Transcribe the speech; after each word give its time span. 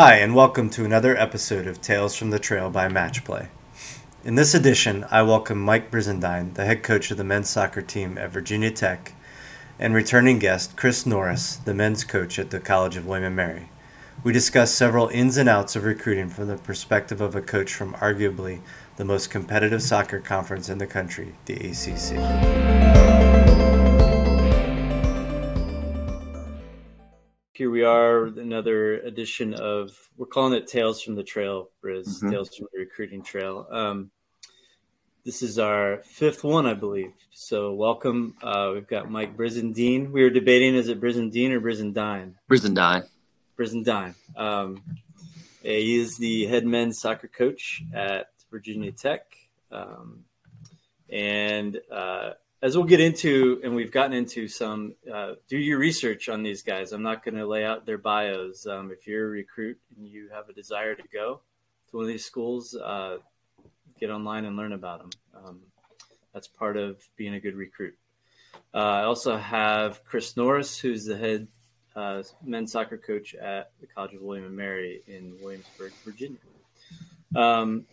Hi, 0.00 0.14
and 0.18 0.32
welcome 0.32 0.70
to 0.70 0.84
another 0.84 1.16
episode 1.16 1.66
of 1.66 1.80
Tales 1.80 2.14
from 2.14 2.30
the 2.30 2.38
Trail 2.38 2.70
by 2.70 2.86
Matchplay. 2.86 3.48
In 4.22 4.36
this 4.36 4.54
edition, 4.54 5.04
I 5.10 5.22
welcome 5.22 5.60
Mike 5.60 5.90
Brizendine, 5.90 6.54
the 6.54 6.64
head 6.64 6.84
coach 6.84 7.10
of 7.10 7.16
the 7.16 7.24
men's 7.24 7.50
soccer 7.50 7.82
team 7.82 8.16
at 8.16 8.30
Virginia 8.30 8.70
Tech, 8.70 9.14
and 9.76 9.92
returning 9.92 10.38
guest 10.38 10.76
Chris 10.76 11.04
Norris, 11.04 11.56
the 11.56 11.74
men's 11.74 12.04
coach 12.04 12.38
at 12.38 12.50
the 12.50 12.60
College 12.60 12.96
of 12.96 13.06
William 13.06 13.34
& 13.34 13.34
Mary. 13.34 13.70
We 14.22 14.32
discuss 14.32 14.72
several 14.72 15.08
ins 15.08 15.36
and 15.36 15.48
outs 15.48 15.74
of 15.74 15.82
recruiting 15.82 16.28
from 16.28 16.46
the 16.46 16.58
perspective 16.58 17.20
of 17.20 17.34
a 17.34 17.42
coach 17.42 17.74
from 17.74 17.94
arguably 17.94 18.60
the 18.98 19.04
most 19.04 19.32
competitive 19.32 19.82
soccer 19.82 20.20
conference 20.20 20.68
in 20.68 20.78
the 20.78 20.86
country, 20.86 21.34
the 21.46 21.54
ACC. 21.54 22.97
Here 27.58 27.72
we 27.72 27.82
are, 27.82 28.26
another 28.26 29.00
edition 29.00 29.52
of 29.52 29.90
we're 30.16 30.26
calling 30.26 30.52
it 30.52 30.68
Tales 30.68 31.02
from 31.02 31.16
the 31.16 31.24
Trail, 31.24 31.70
Briz, 31.82 32.06
mm-hmm. 32.06 32.30
Tales 32.30 32.54
from 32.54 32.68
the 32.72 32.78
Recruiting 32.78 33.20
Trail. 33.20 33.66
Um, 33.68 34.12
this 35.24 35.42
is 35.42 35.58
our 35.58 36.04
fifth 36.04 36.44
one, 36.44 36.66
I 36.66 36.74
believe. 36.74 37.14
So 37.32 37.72
welcome. 37.72 38.36
Uh, 38.40 38.70
we've 38.74 38.86
got 38.86 39.10
Mike 39.10 39.36
Brizendine. 39.36 40.12
We 40.12 40.22
were 40.22 40.30
debating 40.30 40.76
is 40.76 40.86
it 40.86 41.00
Brizendine 41.00 41.50
or 41.50 41.60
Brizendine? 41.60 42.34
Brizendine. 42.48 43.08
Brizendine. 43.58 44.14
Um, 44.36 44.80
he 45.60 45.98
is 45.98 46.16
the 46.16 46.46
head 46.46 46.64
men's 46.64 47.00
soccer 47.00 47.26
coach 47.26 47.82
at 47.92 48.28
Virginia 48.52 48.92
Tech. 48.92 49.22
Um, 49.72 50.20
and 51.10 51.76
uh, 51.90 52.34
as 52.60 52.76
we'll 52.76 52.86
get 52.86 53.00
into, 53.00 53.60
and 53.62 53.74
we've 53.74 53.92
gotten 53.92 54.12
into 54.12 54.48
some, 54.48 54.94
uh, 55.12 55.34
do 55.48 55.56
your 55.56 55.78
research 55.78 56.28
on 56.28 56.42
these 56.42 56.62
guys. 56.62 56.92
I'm 56.92 57.02
not 57.02 57.24
going 57.24 57.36
to 57.36 57.46
lay 57.46 57.64
out 57.64 57.86
their 57.86 57.98
bios. 57.98 58.66
Um, 58.66 58.90
if 58.90 59.06
you're 59.06 59.26
a 59.26 59.30
recruit 59.30 59.78
and 59.96 60.06
you 60.06 60.28
have 60.32 60.48
a 60.48 60.52
desire 60.52 60.94
to 60.94 61.02
go 61.12 61.40
to 61.90 61.96
one 61.96 62.04
of 62.04 62.08
these 62.08 62.24
schools, 62.24 62.74
uh, 62.74 63.18
get 64.00 64.10
online 64.10 64.44
and 64.44 64.56
learn 64.56 64.72
about 64.72 64.98
them. 65.00 65.10
Um, 65.34 65.60
that's 66.34 66.48
part 66.48 66.76
of 66.76 67.00
being 67.16 67.34
a 67.34 67.40
good 67.40 67.54
recruit. 67.54 67.96
Uh, 68.74 68.78
I 68.78 69.02
also 69.04 69.36
have 69.36 70.04
Chris 70.04 70.36
Norris, 70.36 70.78
who's 70.78 71.04
the 71.04 71.16
head 71.16 71.48
uh, 71.94 72.22
men's 72.44 72.72
soccer 72.72 72.98
coach 72.98 73.34
at 73.34 73.70
the 73.80 73.86
College 73.86 74.14
of 74.14 74.20
William 74.20 74.46
and 74.46 74.56
Mary 74.56 75.02
in 75.06 75.36
Williamsburg, 75.40 75.92
Virginia. 76.04 76.38
Um, 77.34 77.86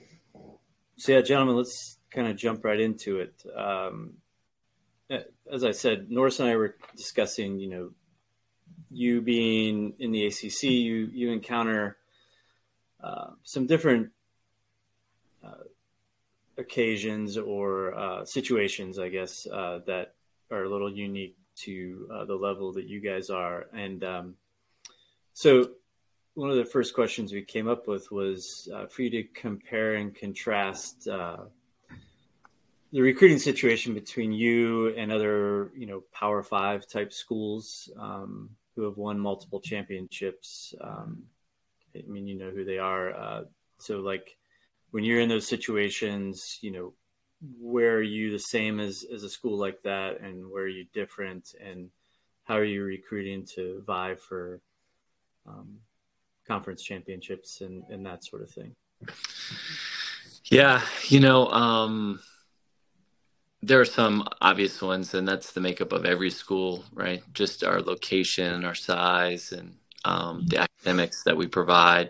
so 0.98 1.12
yeah, 1.12 1.22
gentlemen, 1.22 1.56
let's 1.56 1.98
kind 2.12 2.28
of 2.28 2.36
jump 2.36 2.64
right 2.64 2.80
into 2.80 3.20
it. 3.20 3.34
Um, 3.56 4.14
as 5.10 5.64
I 5.64 5.72
said, 5.72 6.10
Norris 6.10 6.40
and 6.40 6.50
I 6.50 6.56
were 6.56 6.76
discussing, 6.96 7.60
you 7.60 7.70
know, 7.70 7.92
you 8.92 9.22
being 9.22 9.94
in 10.00 10.12
the 10.12 10.26
ACC, 10.26 10.64
you 10.64 11.10
you 11.14 11.32
encounter 11.32 11.98
uh, 13.04 13.32
some 13.44 13.68
different 13.68 14.10
uh, 15.44 15.66
occasions 16.58 17.38
or 17.38 17.94
uh, 17.94 18.26
situations, 18.26 18.98
I 18.98 19.10
guess, 19.10 19.46
uh, 19.46 19.80
that 19.86 20.16
are 20.52 20.64
a 20.64 20.70
little 20.70 20.92
unique 20.92 21.38
to 21.58 22.08
uh, 22.12 22.26
the 22.26 22.36
level 22.36 22.74
that 22.74 22.86
you 22.86 23.00
guys 23.00 23.30
are. 23.30 23.68
And 23.74 24.04
um, 24.04 24.36
so, 25.34 25.72
one 26.34 26.50
of 26.50 26.58
the 26.58 26.66
first 26.66 26.94
questions 26.94 27.32
we 27.32 27.44
came 27.44 27.68
up 27.68 27.88
with 27.88 28.12
was 28.12 28.68
uh, 28.74 28.88
for 28.88 29.04
you 29.04 29.10
to 29.12 29.24
compare 29.24 29.96
and 29.96 30.14
contrast 30.14 31.08
the 32.96 33.02
recruiting 33.02 33.38
situation 33.38 33.94
between 33.94 34.32
you 34.32 34.96
and 34.96 35.12
other, 35.12 35.70
you 35.76 35.86
know, 35.86 36.02
Power 36.14 36.42
Five 36.42 36.88
type 36.88 37.12
schools 37.12 37.92
um, 38.00 38.50
who 38.74 38.84
have 38.84 38.96
won 38.96 39.20
multiple 39.20 39.60
championships. 39.60 40.74
Um, 40.80 41.24
I 41.94 42.04
mean, 42.08 42.26
you 42.26 42.38
know 42.38 42.52
who 42.52 42.64
they 42.64 42.78
are. 42.78 43.14
Uh, 43.14 43.42
so, 43.80 44.00
like, 44.00 44.38
when 44.92 45.04
you're 45.04 45.20
in 45.20 45.28
those 45.28 45.46
situations, 45.46 46.58
you 46.62 46.72
know, 46.72 46.94
where 47.60 47.98
are 47.98 48.02
you 48.02 48.32
the 48.32 48.40
same 48.40 48.80
as 48.80 49.06
as 49.14 49.24
a 49.24 49.30
school 49.30 49.58
like 49.58 49.84
that, 49.84 50.22
and 50.22 50.50
where 50.50 50.64
are 50.64 50.70
you 50.70 50.86
different, 50.94 51.54
and 51.62 51.90
how 52.46 52.56
are 52.56 52.64
you 52.64 52.82
recruiting 52.82 53.46
to 53.56 53.84
vie 53.86 54.16
for 54.16 54.62
um, 55.46 55.80
conference 56.48 56.82
championships 56.82 57.60
and 57.60 57.84
and 57.90 58.06
that 58.06 58.24
sort 58.24 58.42
of 58.42 58.50
thing? 58.52 58.74
Yeah, 60.46 60.82
you 61.10 61.20
know. 61.20 61.48
Um 61.48 62.22
there 63.66 63.82
are 63.82 63.86
some 63.86 64.28
obvious 64.42 64.82
ones, 64.82 65.14
and 65.14 65.28
that's 65.28 65.52
the 65.52 65.62
makeup 65.62 65.92
of 65.92 66.06
every 66.06 66.30
school, 66.30 66.84
right? 66.94 67.24
Just 67.34 67.64
our 67.64 67.82
location, 67.82 68.64
our 68.64 68.76
size, 68.76 69.52
and 69.52 69.76
um, 70.04 70.46
the 70.48 70.60
academics 70.60 71.24
that 71.24 71.36
we 71.36 71.48
provide. 71.48 72.10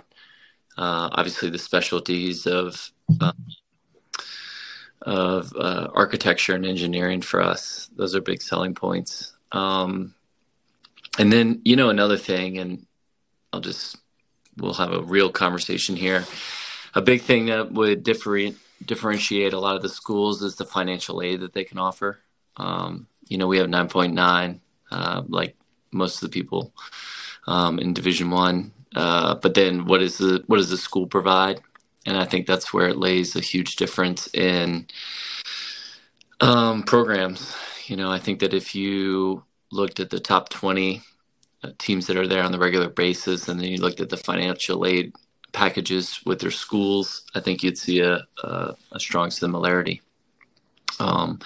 Uh, 0.77 1.09
obviously, 1.13 1.49
the 1.49 1.57
specialties 1.57 2.45
of 2.45 2.91
uh, 3.21 3.31
of 5.01 5.53
uh, 5.55 5.88
architecture 5.93 6.55
and 6.55 6.66
engineering 6.66 7.21
for 7.21 7.41
us; 7.41 7.89
those 7.95 8.16
are 8.16 8.22
big 8.22 8.41
selling 8.41 8.75
points. 8.75 9.33
Um, 9.53 10.13
and 11.17 11.31
then, 11.31 11.61
you 11.63 11.77
know, 11.77 11.89
another 11.89 12.17
thing, 12.17 12.57
and 12.57 12.85
I'll 13.53 13.61
just 13.61 13.95
we'll 14.57 14.73
have 14.73 14.91
a 14.91 15.01
real 15.01 15.29
conversation 15.29 15.95
here. 15.95 16.25
A 16.93 17.01
big 17.01 17.22
thing 17.22 17.45
that 17.45 17.72
would 17.72 18.03
differentiate 18.03 18.59
differentiate 18.84 19.53
a 19.53 19.59
lot 19.59 19.75
of 19.75 19.81
the 19.81 19.90
schools 19.90 20.41
is 20.41 20.56
the 20.56 20.66
financial 20.66 21.22
aid 21.22 21.41
that 21.41 21.53
they 21.53 21.63
can 21.63 21.78
offer. 21.78 22.19
Um, 22.58 23.08
you 23.28 23.38
know, 23.38 23.47
we 23.47 23.58
have 23.58 23.68
9.9, 23.68 24.59
uh, 24.91 25.24
like 25.28 25.56
most 25.91 26.22
of 26.22 26.30
the 26.30 26.34
people 26.34 26.74
um, 27.47 27.80
in 27.80 27.94
Division 27.94 28.30
One. 28.30 28.72
Uh, 28.96 29.35
but 29.35 29.53
then, 29.53 29.85
what 29.85 30.02
is 30.02 30.18
the 30.18 30.44
what 30.47 30.58
does 30.58 30.69
the 30.69 30.78
school 30.78 31.06
provide? 31.06 31.59
And 32.06 32.18
I 32.18 32.25
think 32.25 32.47
that's 32.47 32.74
where 32.74 32.88
it 32.88 32.97
lays 32.97 33.35
a 33.35 33.41
huge 33.41 33.75
difference 33.75 34.30
in 34.34 34.88
um, 36.40 36.84
programs. 36.84 37.56
You 37.88 37.97
know, 37.97 38.12
I 38.12 38.19
think 38.19 38.40
that 38.40 38.53
if 38.53 38.74
you 38.74 39.44
looked 39.72 40.00
at 40.00 40.12
the 40.12 40.19
top 40.19 40.50
20 40.50 41.02
uh, 41.64 41.72
teams 41.78 42.08
that 42.08 42.16
are 42.16 42.28
there 42.28 42.44
on 42.44 42.52
the 42.52 42.59
regular 42.59 42.90
basis, 42.90 43.50
and 43.50 43.59
then 43.59 43.68
you 43.68 43.78
looked 43.78 44.00
at 44.00 44.09
the 44.09 44.18
financial 44.18 44.85
aid 44.85 45.14
packages 45.55 46.19
with 46.25 46.39
their 46.39 46.51
schools, 46.51 47.23
I 47.33 47.39
think 47.39 47.63
you'd 47.63 47.77
see 47.77 48.01
a, 48.01 48.27
a, 48.43 48.75
a 48.91 48.99
strong 48.99 49.31
similarity. 49.31 50.01
Um, 50.99 51.39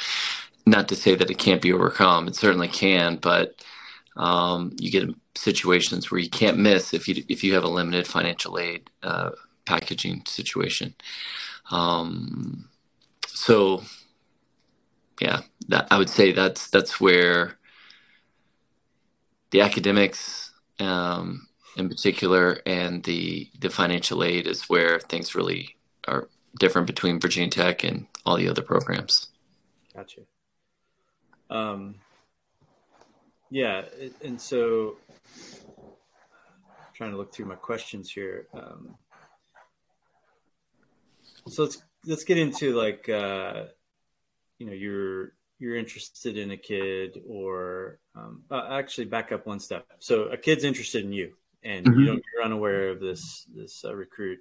not 0.66 0.88
to 0.90 0.96
say 0.96 1.16
that 1.16 1.30
it 1.30 1.38
can't 1.38 1.62
be 1.62 1.72
overcome, 1.72 2.28
it 2.28 2.36
certainly 2.36 2.68
can, 2.68 3.18
but 3.18 3.64
um, 4.18 4.76
you 4.80 4.92
get 4.92 5.10
situations 5.36 6.12
where 6.12 6.20
you 6.20 6.30
can't 6.30 6.58
miss 6.58 6.94
if 6.94 7.08
you 7.08 7.24
if 7.30 7.44
you 7.44 7.54
have 7.54 7.64
a 7.64 7.70
limited 7.70 8.06
financial 8.08 8.60
aid 8.60 8.90
uh, 9.04 9.30
packaging 9.66 10.24
situation. 10.26 10.94
Um, 11.72 12.68
so, 13.28 13.84
yeah, 15.22 15.42
that, 15.70 15.88
I 15.92 15.98
would 15.98 16.10
say 16.10 16.32
that's 16.34 16.70
that's 16.70 17.00
where 17.00 17.58
the 19.52 19.62
academics 19.62 20.52
um, 20.80 21.48
in 21.76 21.90
particular, 21.90 22.60
and 22.66 23.04
the 23.04 23.50
the 23.60 23.70
financial 23.70 24.24
aid 24.24 24.48
is 24.48 24.70
where 24.70 25.00
things 25.00 25.36
really 25.36 25.76
are 26.08 26.28
different 26.60 26.88
between 26.88 27.20
Virginia 27.20 27.50
Tech 27.50 27.84
and 27.84 28.08
all 28.26 28.38
the 28.38 28.50
other 28.50 28.62
programs. 28.62 29.28
Gotcha. 29.96 30.22
Um, 31.50 31.96
yeah, 33.50 33.84
and 34.24 34.40
so 34.40 34.98
I'm 35.10 36.94
trying 36.94 37.12
to 37.12 37.18
look 37.18 37.34
through 37.34 37.46
my 37.46 37.56
questions 37.56 38.12
here. 38.12 38.48
Um, 38.54 38.96
so 41.48 41.64
let's 41.64 41.82
let's 42.06 42.24
get 42.24 42.38
into 42.38 42.76
like 42.76 43.10
uh, 43.10 43.66
you 44.58 44.68
know 44.68 44.74
you're 44.74 45.34
you're 45.58 45.76
interested 45.76 46.38
in 46.38 46.52
a 46.52 46.58
kid 46.58 47.22
or 47.28 48.00
um, 48.16 48.44
uh, 48.50 48.68
actually 48.72 49.06
back 49.06 49.32
up 49.32 49.46
one 49.46 49.60
step. 49.60 49.86
So 50.00 50.24
a 50.24 50.38
kid's 50.38 50.64
interested 50.64 51.04
in 51.04 51.12
you 51.12 51.34
and 51.64 51.86
mm-hmm. 51.86 52.00
you 52.00 52.06
don't, 52.06 52.24
you're 52.34 52.44
unaware 52.44 52.90
of 52.90 53.00
this 53.00 53.46
this 53.54 53.84
uh, 53.86 53.96
recruit, 53.96 54.40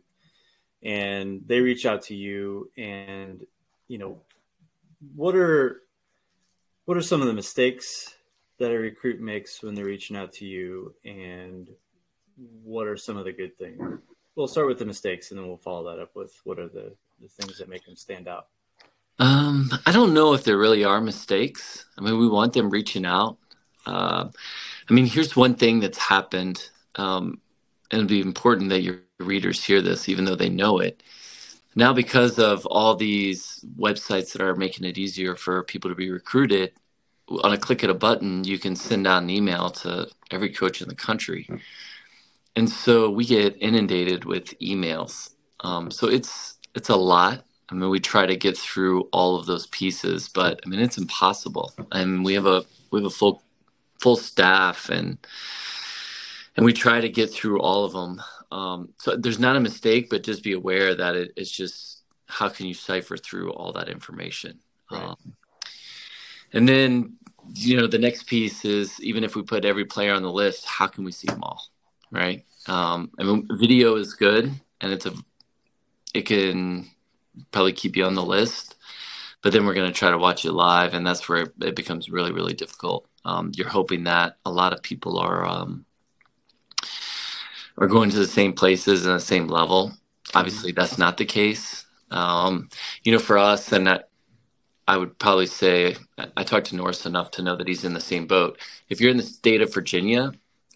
and 0.82 1.42
they 1.46 1.60
reach 1.60 1.86
out 1.86 2.02
to 2.02 2.14
you, 2.14 2.70
and 2.76 3.44
you 3.88 3.98
know, 3.98 4.20
what 5.14 5.34
are 5.34 5.82
what 6.84 6.96
are 6.96 7.02
some 7.02 7.20
of 7.20 7.26
the 7.26 7.34
mistakes 7.34 8.14
that 8.58 8.70
a 8.70 8.78
recruit 8.78 9.20
makes 9.20 9.62
when 9.62 9.74
they're 9.74 9.84
reaching 9.84 10.16
out 10.16 10.32
to 10.34 10.46
you, 10.46 10.94
and 11.04 11.68
what 12.62 12.86
are 12.86 12.96
some 12.96 13.16
of 13.16 13.24
the 13.24 13.32
good 13.32 13.56
things? 13.58 13.80
We'll 14.34 14.48
start 14.48 14.68
with 14.68 14.78
the 14.78 14.86
mistakes, 14.86 15.30
and 15.30 15.38
then 15.38 15.48
we'll 15.48 15.56
follow 15.56 15.90
that 15.90 16.00
up 16.00 16.14
with 16.14 16.32
what 16.44 16.58
are 16.58 16.68
the 16.68 16.94
the 17.20 17.28
things 17.28 17.58
that 17.58 17.68
make 17.68 17.84
them 17.84 17.96
stand 17.96 18.28
out. 18.28 18.46
Um, 19.18 19.70
I 19.84 19.90
don't 19.90 20.14
know 20.14 20.34
if 20.34 20.44
there 20.44 20.56
really 20.56 20.84
are 20.84 21.00
mistakes. 21.00 21.84
I 21.98 22.02
mean, 22.02 22.18
we 22.18 22.28
want 22.28 22.52
them 22.52 22.70
reaching 22.70 23.04
out. 23.04 23.38
Uh, 23.84 24.28
I 24.88 24.92
mean, 24.92 25.06
here's 25.06 25.34
one 25.34 25.54
thing 25.54 25.80
that's 25.80 25.98
happened 25.98 26.70
um, 26.98 27.40
and 27.92 28.00
it'd 28.00 28.08
be 28.08 28.20
important 28.22 28.70
that 28.70 28.82
your 28.82 29.00
readers 29.20 29.64
hear 29.64 29.82
this, 29.82 30.08
even 30.10 30.26
though 30.26 30.36
they 30.36 30.50
know 30.50 30.80
it. 30.80 31.02
Now, 31.76 31.94
because 31.94 32.38
of 32.38 32.66
all 32.66 32.96
these 32.96 33.64
websites 33.78 34.32
that 34.34 34.42
are 34.42 34.56
making 34.56 34.86
it 34.86 34.98
easier 34.98 35.36
for 35.36 35.64
people 35.64 35.90
to 35.90 35.96
be 35.96 36.10
recruited, 36.10 36.72
on 37.44 37.52
a 37.54 37.58
click 37.58 37.84
of 37.84 37.90
a 37.90 37.94
button, 37.94 38.44
you 38.44 38.58
can 38.58 38.76
send 38.76 39.06
out 39.06 39.22
an 39.24 39.30
email 39.30 39.70
to 39.70 40.08
every 40.32 40.50
coach 40.50 40.82
in 40.82 40.88
the 40.88 40.96
country. 40.96 41.48
and 42.56 42.68
so 42.70 43.10
we 43.10 43.24
get 43.24 43.56
inundated 43.60 44.24
with 44.24 44.58
emails. 44.60 45.30
Um, 45.60 45.90
so 45.90 46.08
it's 46.08 46.58
it's 46.74 46.88
a 46.90 46.96
lot. 46.96 47.44
I 47.70 47.74
mean, 47.74 47.90
we 47.90 48.00
try 48.00 48.26
to 48.26 48.36
get 48.36 48.56
through 48.58 49.02
all 49.12 49.36
of 49.36 49.46
those 49.46 49.66
pieces, 49.68 50.28
but 50.28 50.60
I 50.64 50.68
mean, 50.68 50.80
it's 50.80 50.98
impossible. 50.98 51.72
I 51.92 52.04
mean, 52.04 52.22
we 52.22 52.34
have 52.34 52.46
a 52.46 52.64
we 52.90 53.00
have 53.00 53.06
a 53.06 53.10
full 53.10 53.42
full 54.00 54.16
staff, 54.16 54.88
and 54.90 55.18
and 56.58 56.64
we 56.64 56.72
try 56.72 57.00
to 57.00 57.08
get 57.08 57.32
through 57.32 57.60
all 57.60 57.84
of 57.84 57.92
them. 57.92 58.20
Um, 58.50 58.88
so 58.98 59.16
there's 59.16 59.38
not 59.38 59.54
a 59.54 59.60
mistake, 59.60 60.10
but 60.10 60.24
just 60.24 60.42
be 60.42 60.54
aware 60.54 60.92
that 60.92 61.14
it, 61.14 61.32
it's 61.36 61.52
just 61.52 62.02
how 62.26 62.48
can 62.48 62.66
you 62.66 62.74
cipher 62.74 63.16
through 63.16 63.52
all 63.52 63.72
that 63.74 63.88
information. 63.88 64.58
Right. 64.90 65.04
Um, 65.04 65.36
and 66.52 66.68
then 66.68 67.16
you 67.54 67.76
know 67.76 67.86
the 67.86 68.00
next 68.00 68.26
piece 68.26 68.64
is 68.64 69.00
even 69.00 69.22
if 69.22 69.36
we 69.36 69.42
put 69.42 69.64
every 69.64 69.84
player 69.84 70.12
on 70.12 70.22
the 70.22 70.32
list, 70.32 70.66
how 70.66 70.88
can 70.88 71.04
we 71.04 71.12
see 71.12 71.28
them 71.28 71.44
all? 71.44 71.62
Right. 72.10 72.44
Um, 72.66 73.12
I 73.20 73.22
mean, 73.22 73.46
video 73.52 73.94
is 73.94 74.14
good, 74.14 74.50
and 74.80 74.92
it's 74.92 75.06
a 75.06 75.12
it 76.12 76.22
can 76.22 76.90
probably 77.52 77.72
keep 77.72 77.96
you 77.96 78.04
on 78.04 78.16
the 78.16 78.24
list, 78.24 78.74
but 79.42 79.52
then 79.52 79.64
we're 79.64 79.74
going 79.74 79.92
to 79.92 79.96
try 79.96 80.10
to 80.10 80.18
watch 80.18 80.44
it 80.44 80.52
live, 80.52 80.92
and 80.92 81.06
that's 81.06 81.28
where 81.28 81.52
it 81.60 81.76
becomes 81.76 82.10
really 82.10 82.32
really 82.32 82.54
difficult. 82.54 83.06
Um, 83.24 83.52
you're 83.54 83.68
hoping 83.68 84.02
that 84.04 84.38
a 84.44 84.50
lot 84.50 84.72
of 84.72 84.82
people 84.82 85.20
are 85.20 85.46
um, 85.46 85.84
are 87.78 87.86
going 87.86 88.10
to 88.10 88.18
the 88.18 88.26
same 88.26 88.52
places 88.52 89.06
and 89.06 89.14
the 89.14 89.20
same 89.20 89.48
level. 89.48 89.92
Obviously, 90.34 90.72
that's 90.72 90.98
not 90.98 91.16
the 91.16 91.24
case. 91.24 91.86
Um, 92.10 92.68
you 93.04 93.12
know, 93.12 93.18
for 93.18 93.38
us, 93.38 93.72
and 93.72 93.86
that 93.86 94.08
I 94.86 94.96
would 94.96 95.18
probably 95.18 95.46
say 95.46 95.96
I 96.36 96.44
talked 96.44 96.66
to 96.68 96.76
Norris 96.76 97.06
enough 97.06 97.30
to 97.32 97.42
know 97.42 97.56
that 97.56 97.68
he's 97.68 97.84
in 97.84 97.94
the 97.94 98.00
same 98.00 98.26
boat. 98.26 98.58
If 98.88 99.00
you're 99.00 99.10
in 99.10 99.16
the 99.16 99.22
state 99.22 99.60
of 99.60 99.72
Virginia, 99.72 100.32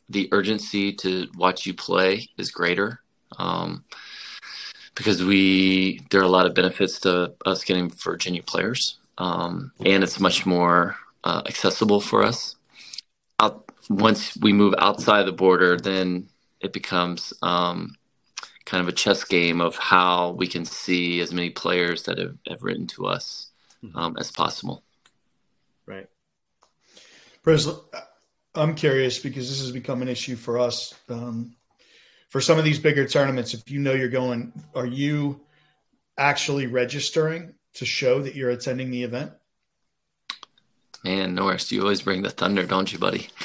the 0.08 0.28
urgency 0.32 0.92
to 0.94 1.28
watch 1.36 1.66
you 1.66 1.74
play 1.74 2.28
is 2.36 2.50
greater 2.50 3.00
um, 3.38 3.84
because 4.94 5.24
we 5.24 6.02
there 6.10 6.20
are 6.20 6.24
a 6.24 6.28
lot 6.28 6.46
of 6.46 6.54
benefits 6.54 7.00
to 7.00 7.34
us 7.46 7.64
getting 7.64 7.90
Virginia 7.90 8.42
players, 8.42 8.98
um, 9.18 9.72
and 9.84 10.04
it's 10.04 10.20
much 10.20 10.44
more 10.44 10.96
uh, 11.24 11.42
accessible 11.46 12.00
for 12.00 12.22
us. 12.22 12.56
Out, 13.40 13.70
once 13.88 14.36
we 14.36 14.52
move 14.52 14.74
outside 14.78 15.24
the 15.24 15.32
border, 15.32 15.78
then 15.78 16.28
it 16.62 16.72
becomes 16.72 17.32
um, 17.42 17.96
kind 18.64 18.80
of 18.80 18.88
a 18.88 18.96
chess 18.96 19.24
game 19.24 19.60
of 19.60 19.76
how 19.76 20.30
we 20.30 20.46
can 20.46 20.64
see 20.64 21.20
as 21.20 21.32
many 21.32 21.50
players 21.50 22.04
that 22.04 22.18
have, 22.18 22.36
have 22.48 22.62
written 22.62 22.86
to 22.86 23.06
us 23.06 23.50
mm-hmm. 23.84 23.96
um, 23.96 24.16
as 24.18 24.30
possible. 24.30 24.82
Right. 25.86 26.08
Presley, 27.42 27.74
I'm 28.54 28.74
curious 28.74 29.18
because 29.18 29.48
this 29.48 29.60
has 29.60 29.72
become 29.72 30.02
an 30.02 30.08
issue 30.08 30.36
for 30.36 30.58
us. 30.58 30.94
Um, 31.08 31.56
for 32.28 32.40
some 32.40 32.58
of 32.58 32.64
these 32.64 32.78
bigger 32.78 33.06
tournaments, 33.06 33.52
if 33.52 33.70
you 33.70 33.80
know 33.80 33.92
you're 33.92 34.08
going, 34.08 34.52
are 34.74 34.86
you 34.86 35.40
actually 36.16 36.66
registering 36.66 37.54
to 37.74 37.84
show 37.84 38.22
that 38.22 38.34
you're 38.34 38.50
attending 38.50 38.90
the 38.90 39.02
event? 39.02 39.32
Man, 41.04 41.34
Norris, 41.34 41.72
you 41.72 41.82
always 41.82 42.02
bring 42.02 42.22
the 42.22 42.30
thunder, 42.30 42.64
don't 42.64 42.92
you, 42.92 42.98
buddy? 42.98 43.28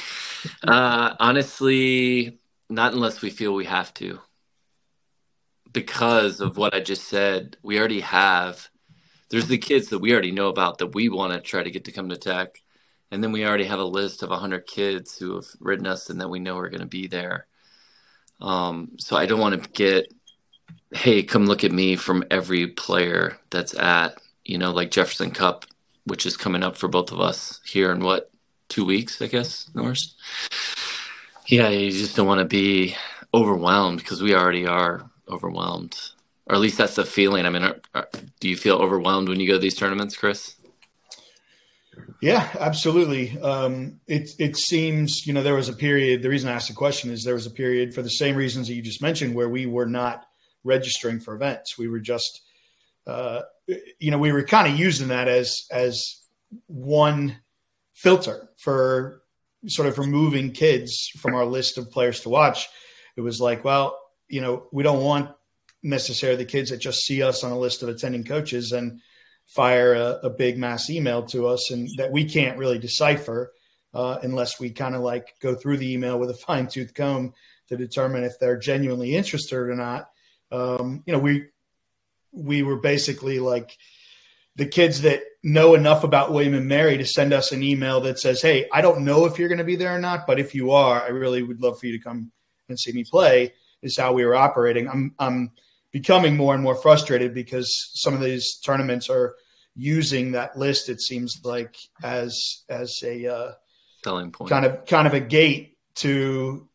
Uh, 0.62 1.16
honestly, 1.18 2.38
not 2.68 2.92
unless 2.92 3.22
we 3.22 3.30
feel 3.30 3.54
we 3.54 3.64
have 3.64 3.92
to. 3.94 4.20
Because 5.72 6.40
of 6.40 6.56
what 6.56 6.74
I 6.74 6.80
just 6.80 7.04
said, 7.08 7.56
we 7.62 7.78
already 7.78 8.00
have. 8.00 8.68
There's 9.30 9.48
the 9.48 9.58
kids 9.58 9.88
that 9.88 9.98
we 9.98 10.12
already 10.12 10.32
know 10.32 10.48
about 10.48 10.78
that 10.78 10.94
we 10.94 11.08
want 11.08 11.32
to 11.32 11.40
try 11.40 11.62
to 11.62 11.70
get 11.70 11.84
to 11.84 11.92
come 11.92 12.08
to 12.08 12.16
tech. 12.16 12.62
And 13.10 13.22
then 13.22 13.32
we 13.32 13.44
already 13.44 13.64
have 13.64 13.78
a 13.78 13.84
list 13.84 14.22
of 14.22 14.30
100 14.30 14.66
kids 14.66 15.18
who 15.18 15.34
have 15.34 15.46
written 15.60 15.86
us 15.86 16.10
and 16.10 16.20
that 16.20 16.28
we 16.28 16.40
know 16.40 16.58
are 16.58 16.68
going 16.68 16.80
to 16.80 16.86
be 16.86 17.06
there. 17.06 17.46
Um, 18.40 18.92
so 18.98 19.16
I 19.16 19.26
don't 19.26 19.40
want 19.40 19.62
to 19.62 19.70
get, 19.70 20.12
hey, 20.92 21.22
come 21.22 21.46
look 21.46 21.64
at 21.64 21.72
me 21.72 21.96
from 21.96 22.24
every 22.30 22.66
player 22.66 23.38
that's 23.50 23.74
at, 23.78 24.18
you 24.44 24.58
know, 24.58 24.72
like 24.72 24.90
Jefferson 24.90 25.30
Cup, 25.30 25.64
which 26.04 26.26
is 26.26 26.36
coming 26.36 26.62
up 26.62 26.76
for 26.76 26.88
both 26.88 27.12
of 27.12 27.20
us 27.20 27.60
here 27.64 27.90
in 27.92 28.00
what, 28.00 28.30
two 28.68 28.84
weeks, 28.84 29.20
I 29.20 29.26
guess, 29.26 29.70
Norris? 29.74 30.14
Yeah, 31.48 31.70
you 31.70 31.90
just 31.90 32.14
don't 32.14 32.26
want 32.26 32.40
to 32.40 32.44
be 32.44 32.94
overwhelmed 33.32 34.00
because 34.00 34.22
we 34.22 34.34
already 34.34 34.66
are 34.66 35.10
overwhelmed, 35.30 35.98
or 36.46 36.54
at 36.54 36.60
least 36.60 36.76
that's 36.76 36.96
the 36.96 37.06
feeling. 37.06 37.46
I 37.46 37.50
mean, 37.50 37.62
are, 37.62 37.80
are, 37.94 38.08
do 38.38 38.50
you 38.50 38.56
feel 38.56 38.76
overwhelmed 38.76 39.30
when 39.30 39.40
you 39.40 39.48
go 39.48 39.54
to 39.54 39.58
these 39.58 39.74
tournaments, 39.74 40.14
Chris? 40.14 40.56
Yeah, 42.20 42.46
absolutely. 42.60 43.38
Um, 43.40 43.98
it 44.06 44.28
it 44.38 44.58
seems 44.58 45.26
you 45.26 45.32
know 45.32 45.42
there 45.42 45.54
was 45.54 45.70
a 45.70 45.72
period. 45.72 46.20
The 46.22 46.28
reason 46.28 46.50
I 46.50 46.52
asked 46.52 46.68
the 46.68 46.74
question 46.74 47.10
is 47.10 47.24
there 47.24 47.32
was 47.32 47.46
a 47.46 47.50
period 47.50 47.94
for 47.94 48.02
the 48.02 48.10
same 48.10 48.36
reasons 48.36 48.68
that 48.68 48.74
you 48.74 48.82
just 48.82 49.00
mentioned 49.00 49.34
where 49.34 49.48
we 49.48 49.64
were 49.64 49.86
not 49.86 50.26
registering 50.64 51.18
for 51.18 51.34
events. 51.34 51.78
We 51.78 51.88
were 51.88 52.00
just, 52.00 52.42
uh, 53.06 53.40
you 53.98 54.10
know, 54.10 54.18
we 54.18 54.32
were 54.32 54.42
kind 54.42 54.70
of 54.70 54.78
using 54.78 55.08
that 55.08 55.28
as 55.28 55.64
as 55.70 56.20
one 56.66 57.38
filter 57.94 58.50
for 58.58 59.22
sort 59.68 59.88
of 59.88 59.98
removing 59.98 60.52
kids 60.52 61.10
from 61.18 61.34
our 61.34 61.44
list 61.44 61.78
of 61.78 61.90
players 61.90 62.20
to 62.20 62.28
watch, 62.28 62.68
it 63.16 63.20
was 63.20 63.40
like, 63.40 63.64
well, 63.64 63.98
you 64.28 64.40
know, 64.40 64.66
we 64.72 64.82
don't 64.82 65.02
want 65.02 65.30
necessarily 65.82 66.36
the 66.36 66.50
kids 66.50 66.70
that 66.70 66.78
just 66.78 67.04
see 67.04 67.22
us 67.22 67.44
on 67.44 67.52
a 67.52 67.58
list 67.58 67.82
of 67.82 67.88
attending 67.88 68.24
coaches 68.24 68.72
and 68.72 69.00
fire 69.46 69.94
a, 69.94 70.20
a 70.24 70.30
big 70.30 70.58
mass 70.58 70.90
email 70.90 71.22
to 71.24 71.46
us 71.46 71.70
and 71.70 71.88
that 71.96 72.12
we 72.12 72.24
can't 72.24 72.58
really 72.58 72.78
decipher 72.78 73.52
uh, 73.94 74.18
unless 74.22 74.60
we 74.60 74.70
kind 74.70 74.94
of 74.94 75.00
like 75.00 75.34
go 75.40 75.54
through 75.54 75.76
the 75.76 75.92
email 75.92 76.18
with 76.18 76.30
a 76.30 76.34
fine 76.46 76.66
tooth 76.66 76.94
comb 76.94 77.32
to 77.68 77.76
determine 77.76 78.24
if 78.24 78.38
they're 78.38 78.58
genuinely 78.58 79.14
interested 79.14 79.56
or 79.56 79.74
not. 79.74 80.08
Um, 80.50 81.02
you 81.06 81.12
know, 81.12 81.18
we 81.18 81.46
we 82.32 82.62
were 82.62 82.80
basically 82.80 83.38
like 83.38 83.76
the 84.58 84.66
kids 84.66 85.02
that 85.02 85.22
know 85.44 85.74
enough 85.74 86.02
about 86.02 86.32
William 86.32 86.52
and 86.52 86.66
Mary 86.66 86.98
to 86.98 87.06
send 87.06 87.32
us 87.32 87.52
an 87.52 87.62
email 87.62 88.00
that 88.00 88.18
says, 88.18 88.42
Hey, 88.42 88.68
I 88.72 88.80
don't 88.80 89.04
know 89.04 89.24
if 89.24 89.38
you're 89.38 89.48
going 89.48 89.58
to 89.58 89.64
be 89.64 89.76
there 89.76 89.94
or 89.94 90.00
not, 90.00 90.26
but 90.26 90.40
if 90.40 90.52
you 90.52 90.72
are, 90.72 91.00
I 91.00 91.08
really 91.08 91.44
would 91.44 91.62
love 91.62 91.78
for 91.78 91.86
you 91.86 91.96
to 91.96 92.02
come 92.02 92.32
and 92.68 92.78
see 92.78 92.92
me 92.92 93.04
play, 93.04 93.54
is 93.82 93.96
how 93.96 94.12
we 94.12 94.26
were 94.26 94.34
operating. 94.34 94.88
I'm, 94.88 95.14
I'm 95.20 95.52
becoming 95.92 96.36
more 96.36 96.54
and 96.54 96.62
more 96.62 96.74
frustrated 96.74 97.34
because 97.34 97.70
some 97.94 98.14
of 98.14 98.20
these 98.20 98.58
tournaments 98.58 99.08
are 99.08 99.36
using 99.76 100.32
that 100.32 100.58
list, 100.58 100.88
it 100.88 101.00
seems 101.00 101.40
like, 101.44 101.76
as, 102.02 102.64
as 102.68 102.98
a 103.04 103.32
uh, 103.32 103.52
selling 104.02 104.32
point, 104.32 104.50
kind 104.50 104.66
of, 104.66 104.84
kind 104.86 105.06
of 105.06 105.14
a 105.14 105.20
gate 105.20 105.78
to 105.94 106.68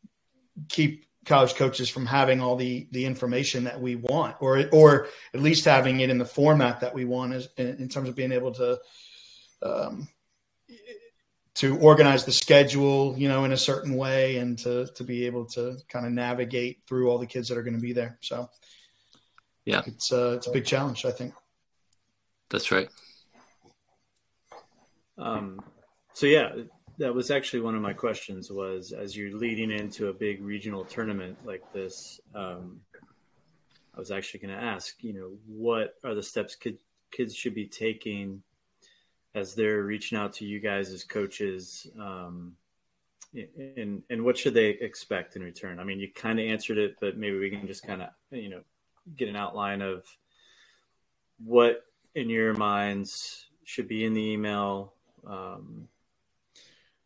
keep 0.70 1.06
college 1.26 1.56
coaches 1.56 1.90
from 1.90 2.06
having 2.06 2.42
all 2.42 2.56
the 2.56 2.88
the 2.92 3.06
information 3.06 3.64
that 3.66 3.80
we 3.80 3.96
want, 3.96 4.36
or 4.40 4.66
or 4.72 5.08
at 5.34 5.42
least 5.42 5.66
having 5.66 6.00
it 6.00 6.10
in 6.10 6.18
the 6.18 6.26
format 6.26 6.82
that 6.82 6.94
we 6.94 7.06
want, 7.06 7.34
is 7.34 7.50
in, 7.58 7.78
in 7.78 7.90
terms 7.90 8.10
of 8.10 8.16
being 8.16 8.32
able 8.32 8.52
to 8.54 8.80
um, 9.62 10.08
to 11.56 11.78
organize 11.78 12.26
the 12.26 12.32
schedule, 12.32 13.16
you 13.18 13.28
know, 13.28 13.46
in 13.46 13.52
a 13.52 13.58
certain 13.58 13.96
way, 13.96 14.38
and 14.38 14.58
to 14.60 14.88
to 14.96 15.04
be 15.04 15.26
able 15.26 15.46
to 15.46 15.78
kind 15.90 16.06
of 16.06 16.12
navigate 16.12 16.82
through 16.88 17.10
all 17.10 17.18
the 17.18 17.28
kids 17.28 17.50
that 17.50 17.58
are 17.58 17.64
going 17.64 17.76
to 17.76 17.82
be 17.82 17.94
there. 17.94 18.18
So, 18.22 18.50
yeah, 19.66 19.84
it's 19.86 20.12
uh, 20.12 20.34
it's 20.38 20.48
a 20.48 20.52
big 20.52 20.66
challenge, 20.66 21.06
I 21.06 21.12
think. 21.12 21.34
That's 22.50 22.72
right. 22.72 22.90
Um, 25.18 25.60
so 26.14 26.26
yeah, 26.26 26.52
that 26.98 27.14
was 27.14 27.32
actually 27.32 27.62
one 27.62 27.76
of 27.76 27.82
my 27.82 27.94
questions 27.94 28.52
was 28.52 28.92
as 28.92 29.16
you're 29.16 29.36
leading 29.36 29.72
into 29.72 30.08
a 30.08 30.14
big 30.14 30.42
regional 30.44 30.84
tournament 30.84 31.38
like 31.46 31.62
this 31.74 32.20
um, 32.36 32.80
i 33.96 34.00
was 34.00 34.12
actually 34.12 34.40
going 34.40 34.56
to 34.56 34.64
ask 34.64 35.04
you 35.04 35.14
know 35.14 35.32
what 35.48 35.96
are 36.04 36.16
the 36.16 36.24
steps 36.24 36.56
kid, 36.56 36.78
kids 37.12 37.36
should 37.36 37.56
be 37.56 37.66
taking 37.66 38.42
as 39.36 39.56
they're 39.56 39.84
reaching 39.84 40.18
out 40.18 40.34
to 40.34 40.46
you 40.46 40.60
guys 40.60 40.92
as 40.92 41.04
coaches 41.04 41.88
um, 42.00 42.54
and 43.78 44.04
and 44.10 44.24
what 44.24 44.38
should 44.38 44.54
they 44.54 44.70
expect 44.70 45.36
in 45.36 45.42
return? 45.42 45.80
I 45.80 45.84
mean 45.84 46.00
you 46.00 46.12
kind 46.12 46.40
of 46.40 46.46
answered 46.46 46.78
it 46.78 46.96
but 47.02 47.18
maybe 47.18 47.38
we 47.38 47.50
can 47.50 47.66
just 47.66 47.86
kind 47.86 48.02
of 48.02 48.10
you 48.32 48.50
know 48.50 48.62
get 49.18 49.28
an 49.28 49.36
outline 49.36 49.82
of 49.82 50.06
what 51.44 51.84
in 52.16 52.30
your 52.30 52.54
minds 52.54 53.48
should 53.64 53.88
be 53.88 54.06
in 54.06 54.14
the 54.14 54.22
email 54.22 54.94
um, 55.26 55.88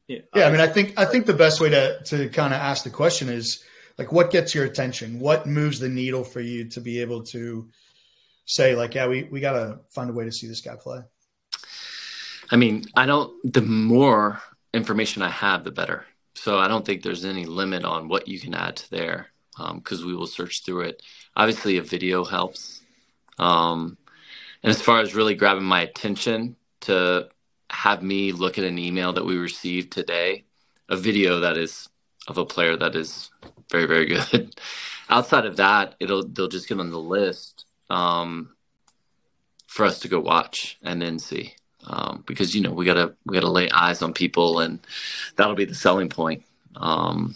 yeah, 0.07 0.21
I 0.33 0.51
mean, 0.51 0.61
I 0.61 0.67
think 0.67 0.97
I 0.97 1.05
think 1.05 1.25
the 1.25 1.33
best 1.33 1.59
way 1.59 1.69
to 1.69 2.01
to 2.05 2.29
kind 2.29 2.53
of 2.53 2.59
ask 2.59 2.83
the 2.83 2.89
question 2.89 3.29
is 3.29 3.63
like, 3.97 4.11
what 4.11 4.31
gets 4.31 4.55
your 4.55 4.65
attention? 4.65 5.19
What 5.19 5.47
moves 5.47 5.79
the 5.79 5.89
needle 5.89 6.23
for 6.23 6.39
you 6.39 6.69
to 6.69 6.81
be 6.81 7.01
able 7.01 7.23
to 7.23 7.69
say, 8.45 8.75
like, 8.75 8.95
yeah, 8.95 9.07
we 9.07 9.23
we 9.23 9.41
got 9.41 9.53
to 9.53 9.79
find 9.91 10.09
a 10.09 10.13
way 10.13 10.25
to 10.25 10.31
see 10.31 10.47
this 10.47 10.61
guy 10.61 10.75
play. 10.75 11.01
I 12.49 12.55
mean, 12.55 12.85
I 12.95 13.05
don't. 13.05 13.33
The 13.53 13.61
more 13.61 14.41
information 14.73 15.21
I 15.21 15.29
have, 15.29 15.63
the 15.63 15.71
better. 15.71 16.05
So 16.35 16.57
I 16.57 16.67
don't 16.67 16.85
think 16.85 17.01
there's 17.01 17.25
any 17.25 17.45
limit 17.45 17.83
on 17.83 18.07
what 18.07 18.27
you 18.27 18.39
can 18.39 18.53
add 18.53 18.77
to 18.77 18.89
there 18.89 19.27
because 19.57 20.01
um, 20.01 20.07
we 20.07 20.15
will 20.15 20.27
search 20.27 20.63
through 20.63 20.81
it. 20.81 21.01
Obviously, 21.35 21.77
a 21.77 21.81
video 21.81 22.23
helps. 22.23 22.81
Um, 23.39 23.97
and 24.63 24.69
as 24.69 24.81
far 24.81 25.01
as 25.01 25.15
really 25.15 25.35
grabbing 25.35 25.63
my 25.63 25.81
attention 25.81 26.55
to 26.81 27.29
have 27.77 28.01
me 28.01 28.31
look 28.31 28.57
at 28.57 28.63
an 28.63 28.79
email 28.79 29.13
that 29.13 29.25
we 29.25 29.37
received 29.37 29.91
today, 29.91 30.45
a 30.89 30.97
video 30.97 31.41
that 31.41 31.57
is 31.57 31.89
of 32.27 32.39
a 32.39 32.45
player 32.45 32.75
that 32.75 32.95
is 32.95 33.29
very 33.71 33.85
very 33.85 34.05
good. 34.05 34.55
Outside 35.09 35.45
of 35.45 35.57
that, 35.57 35.93
it'll 35.99 36.27
they'll 36.27 36.47
just 36.47 36.67
get 36.67 36.79
on 36.79 36.89
the 36.89 36.99
list 36.99 37.65
um, 37.89 38.55
for 39.67 39.85
us 39.85 39.99
to 39.99 40.07
go 40.07 40.19
watch 40.19 40.79
and 40.81 40.99
then 40.99 41.19
see 41.19 41.53
um, 41.85 42.23
because 42.25 42.55
you 42.55 42.61
know 42.61 42.71
we 42.71 42.83
gotta 42.83 43.13
we 43.25 43.35
gotta 43.35 43.49
lay 43.49 43.69
eyes 43.69 44.01
on 44.01 44.11
people 44.11 44.59
and 44.59 44.79
that'll 45.35 45.55
be 45.55 45.65
the 45.65 45.75
selling 45.75 46.09
point. 46.09 46.43
Um, 46.75 47.35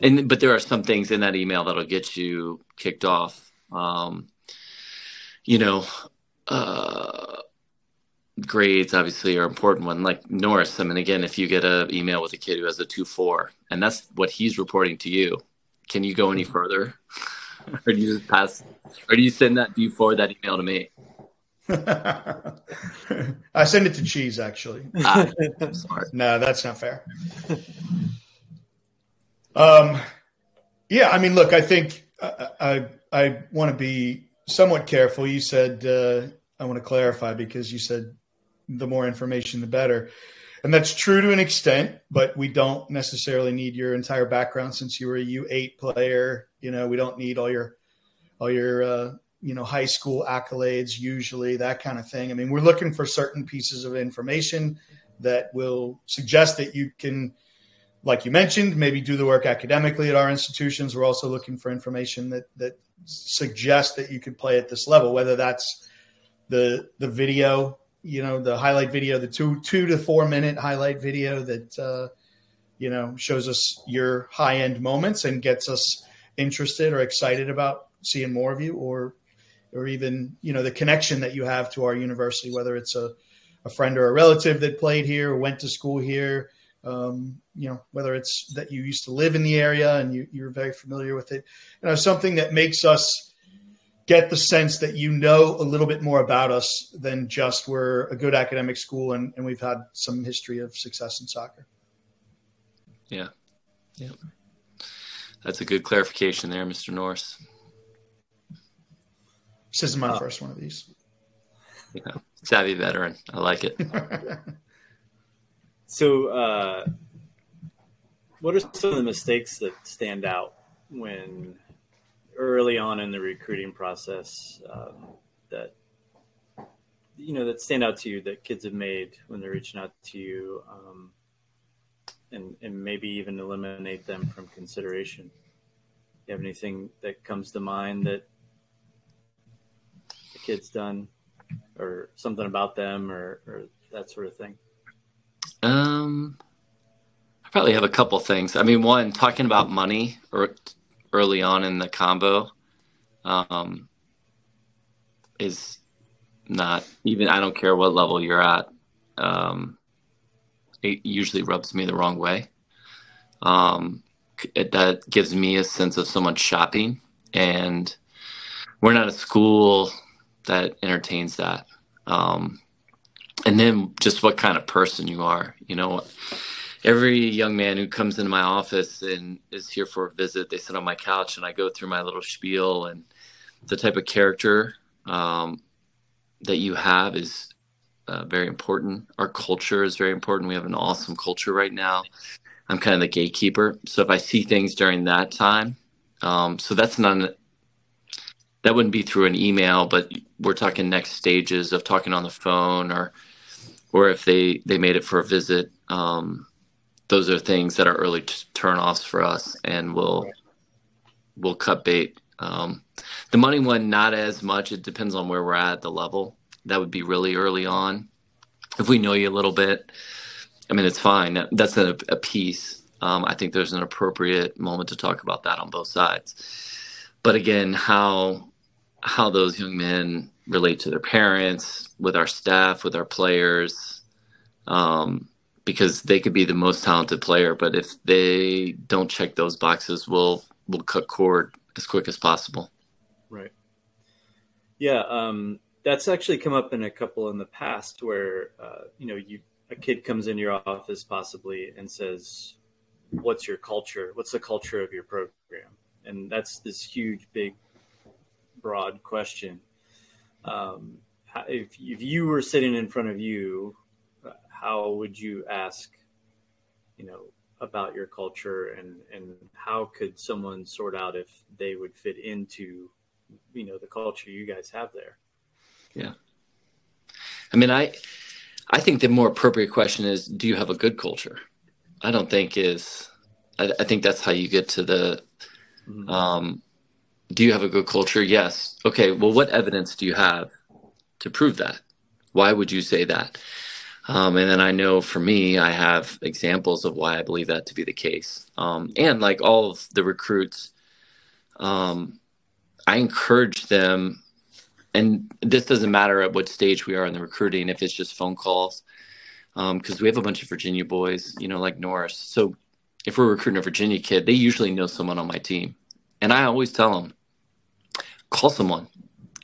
and 0.00 0.28
but 0.28 0.40
there 0.40 0.54
are 0.54 0.58
some 0.58 0.82
things 0.82 1.12
in 1.12 1.20
that 1.20 1.36
email 1.36 1.62
that'll 1.62 1.84
get 1.84 2.16
you 2.16 2.60
kicked 2.76 3.04
off. 3.04 3.52
Um, 3.70 4.28
you 5.44 5.58
know, 5.58 5.84
uh, 6.48 7.36
grades 8.46 8.94
obviously 8.94 9.36
are 9.36 9.44
important 9.44 9.86
one 9.86 10.02
like 10.02 10.30
norris 10.30 10.78
i 10.80 10.84
mean 10.84 10.96
again 10.96 11.24
if 11.24 11.38
you 11.38 11.46
get 11.46 11.64
an 11.64 11.92
email 11.94 12.22
with 12.22 12.32
a 12.32 12.36
kid 12.36 12.58
who 12.58 12.64
has 12.64 12.78
a 12.80 12.84
2-4 12.84 13.48
and 13.70 13.82
that's 13.82 14.08
what 14.14 14.30
he's 14.30 14.58
reporting 14.58 14.96
to 14.98 15.08
you 15.08 15.38
can 15.90 16.04
you 16.04 16.14
go 16.14 16.30
any 16.30 16.44
further? 16.44 16.94
Or 17.86 17.92
do 17.92 17.98
you 18.00 18.16
just 18.16 18.26
pass 18.26 18.64
or 19.08 19.14
do 19.14 19.22
you 19.22 19.28
send 19.28 19.58
that 19.58 19.74
do 19.74 19.82
you 19.82 19.90
forward 19.90 20.18
that 20.18 20.30
email 20.30 20.56
to 20.56 20.62
me? 20.62 20.90
I 23.54 23.64
send 23.64 23.86
it 23.86 23.94
to 23.94 24.02
cheese 24.02 24.40
actually. 24.40 24.86
Ah, 25.04 25.30
no 26.12 26.38
that's 26.38 26.64
not 26.64 26.78
fair. 26.78 27.04
Um 29.54 30.00
yeah 30.88 31.10
i 31.10 31.18
mean 31.18 31.34
look 31.34 31.52
i 31.52 31.60
think 31.60 32.08
i 32.20 32.48
i, 32.60 32.86
I 33.12 33.42
want 33.52 33.70
to 33.70 33.76
be 33.76 34.30
somewhat 34.48 34.86
careful. 34.86 35.26
You 35.26 35.40
said 35.40 35.84
uh 35.84 36.28
I 36.58 36.64
want 36.64 36.78
to 36.78 36.84
clarify 36.84 37.34
because 37.34 37.70
you 37.70 37.78
said 37.78 38.16
the 38.78 38.86
more 38.86 39.06
information, 39.06 39.60
the 39.60 39.66
better. 39.66 40.10
And 40.62 40.72
that's 40.72 40.94
true 40.94 41.20
to 41.20 41.32
an 41.32 41.40
extent, 41.40 41.98
but 42.10 42.36
we 42.36 42.48
don't 42.48 42.88
necessarily 42.90 43.52
need 43.52 43.74
your 43.74 43.94
entire 43.94 44.26
background 44.26 44.74
since 44.74 45.00
you 45.00 45.08
were 45.08 45.16
a 45.16 45.24
U8 45.24 45.78
player. 45.78 46.48
You 46.60 46.70
know, 46.70 46.86
we 46.86 46.96
don't 46.96 47.18
need 47.18 47.38
all 47.38 47.50
your, 47.50 47.76
all 48.38 48.50
your, 48.50 48.82
uh, 48.82 49.10
you 49.40 49.54
know, 49.54 49.64
high 49.64 49.86
school 49.86 50.24
accolades, 50.28 51.00
usually 51.00 51.56
that 51.56 51.82
kind 51.82 51.98
of 51.98 52.08
thing. 52.08 52.30
I 52.30 52.34
mean, 52.34 52.50
we're 52.50 52.60
looking 52.60 52.92
for 52.92 53.06
certain 53.06 53.46
pieces 53.46 53.84
of 53.84 53.96
information 53.96 54.78
that 55.20 55.50
will 55.54 56.00
suggest 56.06 56.58
that 56.58 56.74
you 56.74 56.90
can, 56.98 57.34
like 58.02 58.26
you 58.26 58.30
mentioned, 58.30 58.76
maybe 58.76 59.00
do 59.00 59.16
the 59.16 59.26
work 59.26 59.46
academically 59.46 60.10
at 60.10 60.14
our 60.14 60.30
institutions. 60.30 60.94
We're 60.94 61.04
also 61.04 61.28
looking 61.28 61.56
for 61.56 61.70
information 61.70 62.30
that 62.30 62.44
that 62.56 62.78
suggests 63.06 63.96
that 63.96 64.10
you 64.10 64.20
could 64.20 64.36
play 64.36 64.58
at 64.58 64.68
this 64.68 64.86
level, 64.86 65.12
whether 65.14 65.36
that's 65.36 65.88
the 66.48 66.90
the 66.98 67.08
video 67.08 67.79
you 68.02 68.22
know 68.22 68.40
the 68.40 68.56
highlight 68.56 68.90
video, 68.90 69.18
the 69.18 69.28
two 69.28 69.60
two 69.60 69.86
to 69.86 69.98
four 69.98 70.26
minute 70.26 70.56
highlight 70.56 71.00
video 71.00 71.42
that 71.42 71.78
uh, 71.78 72.08
you 72.78 72.90
know 72.90 73.14
shows 73.16 73.48
us 73.48 73.82
your 73.86 74.28
high 74.32 74.56
end 74.56 74.80
moments 74.80 75.24
and 75.24 75.42
gets 75.42 75.68
us 75.68 76.04
interested 76.36 76.92
or 76.92 77.00
excited 77.00 77.50
about 77.50 77.88
seeing 78.02 78.32
more 78.32 78.52
of 78.52 78.60
you, 78.60 78.74
or 78.74 79.14
or 79.72 79.86
even 79.86 80.36
you 80.42 80.52
know 80.52 80.62
the 80.62 80.70
connection 80.70 81.20
that 81.20 81.34
you 81.34 81.44
have 81.44 81.72
to 81.72 81.84
our 81.84 81.94
university, 81.94 82.52
whether 82.52 82.76
it's 82.76 82.96
a 82.96 83.10
a 83.64 83.70
friend 83.70 83.98
or 83.98 84.08
a 84.08 84.12
relative 84.12 84.60
that 84.60 84.80
played 84.80 85.04
here 85.04 85.32
or 85.32 85.38
went 85.38 85.60
to 85.60 85.68
school 85.68 85.98
here. 85.98 86.50
Um, 86.82 87.42
you 87.54 87.68
know, 87.68 87.82
whether 87.92 88.14
it's 88.14 88.54
that 88.54 88.72
you 88.72 88.80
used 88.80 89.04
to 89.04 89.10
live 89.10 89.34
in 89.34 89.42
the 89.42 89.60
area 89.60 89.96
and 89.96 90.14
you, 90.14 90.26
you're 90.32 90.48
very 90.48 90.72
familiar 90.72 91.14
with 91.14 91.30
it, 91.30 91.44
you 91.82 91.88
know, 91.90 91.94
something 91.94 92.36
that 92.36 92.54
makes 92.54 92.86
us 92.86 93.29
get 94.10 94.28
the 94.28 94.36
sense 94.36 94.78
that 94.78 94.96
you 94.96 95.08
know 95.12 95.54
a 95.54 95.62
little 95.62 95.86
bit 95.86 96.02
more 96.02 96.18
about 96.18 96.50
us 96.50 96.92
than 96.98 97.28
just 97.28 97.68
we're 97.68 98.08
a 98.08 98.16
good 98.16 98.34
academic 98.34 98.76
school 98.76 99.12
and, 99.12 99.32
and 99.36 99.46
we've 99.46 99.60
had 99.60 99.76
some 99.92 100.24
history 100.24 100.58
of 100.58 100.76
success 100.76 101.20
in 101.20 101.28
soccer. 101.28 101.68
Yeah. 103.06 103.28
Yeah. 103.98 104.10
That's 105.44 105.60
a 105.60 105.64
good 105.64 105.84
clarification 105.84 106.50
there, 106.50 106.66
Mr. 106.66 106.92
Norris. 106.92 107.40
This 109.70 109.84
isn't 109.84 110.00
my 110.00 110.08
uh, 110.08 110.18
first 110.18 110.42
one 110.42 110.50
of 110.50 110.58
these. 110.58 110.92
Yeah. 111.94 112.02
Savvy 112.42 112.74
veteran. 112.74 113.14
I 113.32 113.38
like 113.38 113.62
it. 113.62 113.80
so, 115.86 116.26
uh, 116.26 116.84
what 118.40 118.56
are 118.56 118.60
some 118.60 118.90
of 118.90 118.96
the 118.96 119.04
mistakes 119.04 119.60
that 119.60 119.72
stand 119.84 120.24
out 120.24 120.54
when 120.88 121.54
early 122.36 122.78
on 122.78 123.00
in 123.00 123.10
the 123.10 123.20
recruiting 123.20 123.72
process 123.72 124.60
um, 124.72 125.08
that 125.50 125.74
you 127.16 127.34
know 127.34 127.44
that 127.44 127.60
stand 127.60 127.84
out 127.84 127.96
to 127.98 128.08
you 128.08 128.20
that 128.22 128.44
kids 128.44 128.64
have 128.64 128.72
made 128.72 129.16
when 129.28 129.40
they're 129.40 129.50
reaching 129.50 129.80
out 129.80 129.92
to 130.02 130.18
you 130.18 130.62
um, 130.70 131.10
and 132.32 132.56
and 132.62 132.82
maybe 132.82 133.08
even 133.08 133.38
eliminate 133.38 134.06
them 134.06 134.26
from 134.26 134.46
consideration? 134.48 135.30
You 136.26 136.32
have 136.32 136.40
anything 136.40 136.90
that 137.02 137.22
comes 137.24 137.50
to 137.52 137.60
mind 137.60 138.06
that 138.06 138.28
the 140.08 140.38
kid's 140.38 140.70
done 140.70 141.08
or 141.78 142.10
something 142.14 142.46
about 142.46 142.76
them 142.76 143.10
or, 143.10 143.40
or 143.46 143.62
that 143.92 144.10
sort 144.10 144.26
of 144.26 144.36
thing? 144.36 144.56
Um 145.62 146.38
i 147.44 147.48
probably 147.48 147.72
have 147.72 147.82
a 147.82 147.88
couple 147.88 148.18
things. 148.20 148.56
I 148.56 148.62
mean 148.62 148.82
one 148.82 149.12
talking 149.12 149.46
about 149.46 149.70
money 149.70 150.18
or 150.32 150.54
early 151.12 151.42
on 151.42 151.64
in 151.64 151.78
the 151.78 151.88
combo 151.88 152.50
um, 153.24 153.88
is 155.38 155.78
not 156.48 156.86
even. 157.04 157.28
I 157.28 157.40
don't 157.40 157.56
care 157.56 157.76
what 157.76 157.94
level 157.94 158.22
you're 158.22 158.42
at. 158.42 158.68
Um, 159.18 159.78
it 160.82 161.00
usually 161.04 161.42
rubs 161.42 161.74
me 161.74 161.84
the 161.84 161.94
wrong 161.94 162.18
way. 162.18 162.48
Um, 163.42 164.02
it, 164.54 164.72
that 164.72 165.08
gives 165.08 165.34
me 165.34 165.56
a 165.56 165.64
sense 165.64 165.96
of 165.96 166.06
someone 166.06 166.34
shopping, 166.34 167.00
and 167.34 167.94
we're 168.80 168.94
not 168.94 169.08
a 169.08 169.12
school 169.12 169.90
that 170.46 170.76
entertains 170.82 171.36
that. 171.36 171.66
Um, 172.06 172.60
and 173.46 173.58
then 173.58 173.94
just 174.00 174.22
what 174.22 174.36
kind 174.36 174.56
of 174.56 174.66
person 174.66 175.08
you 175.08 175.22
are, 175.22 175.54
you 175.66 175.76
know 175.76 176.04
every 176.84 177.18
young 177.18 177.56
man 177.56 177.76
who 177.76 177.86
comes 177.86 178.18
into 178.18 178.30
my 178.30 178.42
office 178.42 179.02
and 179.02 179.38
is 179.50 179.68
here 179.68 179.86
for 179.86 180.06
a 180.06 180.12
visit, 180.12 180.50
they 180.50 180.58
sit 180.58 180.76
on 180.76 180.84
my 180.84 180.94
couch 180.94 181.36
and 181.36 181.44
I 181.44 181.52
go 181.52 181.68
through 181.68 181.88
my 181.88 182.02
little 182.02 182.22
spiel 182.22 182.86
and 182.86 183.04
the 183.66 183.76
type 183.76 183.96
of 183.96 184.06
character 184.06 184.74
um, 185.06 185.60
that 186.42 186.56
you 186.56 186.74
have 186.74 187.16
is 187.16 187.52
uh, 188.08 188.24
very 188.24 188.46
important. 188.46 189.08
Our 189.18 189.28
culture 189.28 189.84
is 189.84 189.96
very 189.96 190.12
important. 190.12 190.48
We 190.48 190.54
have 190.54 190.66
an 190.66 190.74
awesome 190.74 191.16
culture 191.16 191.52
right 191.52 191.72
now. 191.72 192.02
I'm 192.68 192.78
kind 192.78 192.94
of 192.94 193.00
the 193.00 193.08
gatekeeper. 193.08 193.78
So 193.84 194.02
if 194.02 194.10
I 194.10 194.16
see 194.16 194.42
things 194.42 194.74
during 194.74 195.04
that 195.04 195.30
time, 195.30 195.76
um, 196.22 196.58
so 196.58 196.74
that's 196.74 196.98
not 196.98 197.34
that 198.62 198.74
wouldn't 198.74 198.92
be 198.92 199.02
through 199.02 199.24
an 199.24 199.34
email, 199.34 199.86
but 199.86 200.12
we're 200.38 200.54
talking 200.54 200.88
next 200.88 201.12
stages 201.12 201.72
of 201.72 201.82
talking 201.82 202.12
on 202.12 202.22
the 202.22 202.30
phone 202.30 202.92
or 202.92 203.12
or 203.92 204.08
if 204.08 204.24
they 204.24 204.62
they 204.66 204.78
made 204.78 204.96
it 204.96 205.04
for 205.04 205.18
a 205.18 205.24
visit. 205.24 205.70
Um, 205.88 206.46
those 207.10 207.28
are 207.28 207.38
things 207.38 207.76
that 207.76 207.88
are 207.88 207.96
early 207.96 208.22
t- 208.22 208.46
turnoffs 208.54 209.04
for 209.04 209.22
us, 209.22 209.56
and 209.64 209.94
we'll 209.94 210.30
we'll 211.36 211.56
cut 211.56 211.84
bait. 211.84 212.20
Um, 212.38 212.84
the 213.32 213.38
money 213.38 213.58
one, 213.58 213.90
not 213.90 214.14
as 214.14 214.42
much. 214.42 214.72
It 214.72 214.82
depends 214.82 215.14
on 215.14 215.28
where 215.28 215.42
we're 215.42 215.54
at, 215.54 215.82
the 215.82 215.90
level. 215.90 216.36
That 216.66 216.78
would 216.78 216.90
be 216.90 217.02
really 217.02 217.34
early 217.34 217.66
on. 217.66 218.08
If 218.78 218.88
we 218.88 218.98
know 218.98 219.12
you 219.12 219.28
a 219.28 219.34
little 219.34 219.52
bit, 219.52 219.90
I 220.70 220.74
mean, 220.74 220.86
it's 220.86 220.98
fine. 221.00 221.46
That's 221.50 221.76
a, 221.76 221.96
a 222.08 222.16
piece. 222.16 222.82
Um, 223.00 223.24
I 223.24 223.34
think 223.34 223.52
there's 223.52 223.72
an 223.72 223.82
appropriate 223.82 224.58
moment 224.60 224.90
to 224.90 224.96
talk 224.96 225.22
about 225.22 225.42
that 225.42 225.58
on 225.58 225.68
both 225.68 225.88
sides. 225.88 226.36
But 227.24 227.34
again, 227.34 227.72
how 227.72 228.48
how 229.02 229.30
those 229.30 229.58
young 229.58 229.76
men 229.76 230.30
relate 230.46 230.78
to 230.80 230.90
their 230.90 231.00
parents, 231.00 231.88
with 231.98 232.14
our 232.14 232.28
staff, 232.28 232.84
with 232.84 232.94
our 232.94 233.04
players, 233.04 234.02
um, 234.68 235.29
because 235.70 236.02
they 236.02 236.18
could 236.18 236.32
be 236.32 236.44
the 236.44 236.52
most 236.52 236.82
talented 236.82 237.20
player, 237.20 237.54
but 237.54 237.76
if 237.76 238.02
they 238.04 238.72
don't 238.72 239.08
check 239.08 239.36
those 239.36 239.56
boxes, 239.56 240.08
we'll 240.08 240.42
we'll 240.66 240.80
cut 240.82 241.06
cord 241.06 241.54
as 241.76 241.86
quick 241.86 242.08
as 242.08 242.18
possible. 242.18 242.72
Right. 243.28 243.52
Yeah, 244.80 245.02
um, 245.08 245.60
that's 245.84 246.08
actually 246.08 246.38
come 246.38 246.54
up 246.54 246.74
in 246.74 246.82
a 246.82 246.90
couple 246.90 247.30
in 247.30 247.38
the 247.38 247.44
past 247.44 248.02
where 248.02 248.50
uh, 248.60 248.88
you 248.98 249.06
know 249.06 249.14
you 249.14 249.38
a 249.70 249.76
kid 249.76 250.02
comes 250.02 250.26
in 250.26 250.36
your 250.38 250.60
office 250.66 251.04
possibly 251.04 251.72
and 251.76 251.88
says, 251.88 252.54
"What's 253.10 253.46
your 253.46 253.56
culture? 253.56 254.10
What's 254.14 254.32
the 254.32 254.40
culture 254.40 254.82
of 254.82 254.92
your 254.92 255.04
program?" 255.04 255.70
And 256.04 256.28
that's 256.28 256.58
this 256.58 256.82
huge, 256.82 257.28
big, 257.32 257.54
broad 258.60 259.04
question. 259.04 259.60
Um, 260.44 260.98
if 261.46 261.76
if 261.78 262.02
you 262.02 262.26
were 262.26 262.42
sitting 262.42 262.74
in 262.74 262.88
front 262.88 263.08
of 263.08 263.20
you 263.20 263.76
how 264.60 264.90
would 264.90 265.18
you 265.18 265.44
ask, 265.50 265.90
you 266.96 267.06
know, 267.06 267.20
about 267.60 267.94
your 267.94 268.06
culture 268.06 268.68
and 268.78 268.96
and 269.14 269.34
how 269.52 269.90
could 269.96 270.18
someone 270.18 270.64
sort 270.66 270.94
out 270.96 271.16
if 271.16 271.28
they 271.58 271.76
would 271.76 271.94
fit 271.94 272.18
into, 272.18 272.90
you 273.52 273.64
know, 273.64 273.78
the 273.78 273.86
culture 273.86 274.30
you 274.30 274.46
guys 274.46 274.70
have 274.70 274.90
there? 274.92 275.18
Yeah. 275.94 276.14
I 277.52 277.56
mean, 277.56 277.70
I 277.70 277.92
I 278.70 278.80
think 278.80 279.00
the 279.00 279.08
more 279.08 279.28
appropriate 279.28 279.70
question 279.70 280.04
is, 280.04 280.26
do 280.26 280.46
you 280.46 280.56
have 280.56 280.70
a 280.70 280.74
good 280.74 280.96
culture? 280.96 281.38
I 282.02 282.10
don't 282.10 282.30
think 282.30 282.56
is 282.56 283.10
I, 283.58 283.72
I 283.80 283.84
think 283.84 284.02
that's 284.02 284.22
how 284.22 284.32
you 284.32 284.48
get 284.48 284.68
to 284.70 284.82
the. 284.82 285.22
Mm-hmm. 285.88 286.08
Um, 286.08 286.62
do 287.32 287.44
you 287.44 287.52
have 287.52 287.62
a 287.62 287.68
good 287.68 287.86
culture? 287.86 288.22
Yes. 288.22 288.76
Okay. 288.84 289.12
Well, 289.12 289.32
what 289.32 289.50
evidence 289.50 289.94
do 289.94 290.04
you 290.06 290.14
have 290.14 290.50
to 291.20 291.30
prove 291.30 291.56
that? 291.58 291.80
Why 292.32 292.52
would 292.52 292.72
you 292.72 292.80
say 292.80 293.04
that? 293.04 293.38
Um, 294.10 294.36
and 294.38 294.50
then 294.50 294.60
I 294.60 294.72
know 294.72 295.00
for 295.00 295.20
me, 295.20 295.56
I 295.56 295.70
have 295.70 296.18
examples 296.20 296.84
of 296.84 296.96
why 296.96 297.20
I 297.20 297.22
believe 297.22 297.46
that 297.46 297.66
to 297.66 297.74
be 297.74 297.84
the 297.84 297.92
case. 297.92 298.44
Um, 298.58 298.92
and 298.96 299.20
like 299.20 299.40
all 299.40 299.70
of 299.70 299.86
the 299.94 300.02
recruits, 300.02 300.72
um, 301.60 302.18
I 302.88 302.96
encourage 302.96 303.68
them, 303.68 304.20
and 304.94 305.30
this 305.42 305.64
doesn't 305.64 305.92
matter 305.92 306.22
at 306.22 306.32
what 306.32 306.48
stage 306.48 306.88
we 306.88 306.96
are 306.96 307.06
in 307.06 307.14
the 307.14 307.20
recruiting, 307.20 307.68
if 307.68 307.84
it's 307.84 307.92
just 307.92 308.16
phone 308.16 308.34
calls, 308.34 308.82
because 309.54 309.94
um, 309.94 309.98
we 310.00 310.08
have 310.08 310.16
a 310.16 310.22
bunch 310.22 310.42
of 310.42 310.48
Virginia 310.48 310.84
boys, 310.84 311.36
you 311.38 311.46
know, 311.46 311.60
like 311.60 311.78
Norris. 311.78 312.16
So 312.16 312.56
if 313.06 313.16
we're 313.16 313.30
recruiting 313.30 313.60
a 313.60 313.62
Virginia 313.62 314.00
kid, 314.00 314.26
they 314.26 314.32
usually 314.32 314.72
know 314.72 314.88
someone 314.88 315.20
on 315.20 315.28
my 315.28 315.38
team. 315.38 315.76
And 316.20 316.32
I 316.32 316.42
always 316.42 316.72
tell 316.72 317.00
them, 317.00 317.14
call 318.28 318.50
someone. 318.50 318.88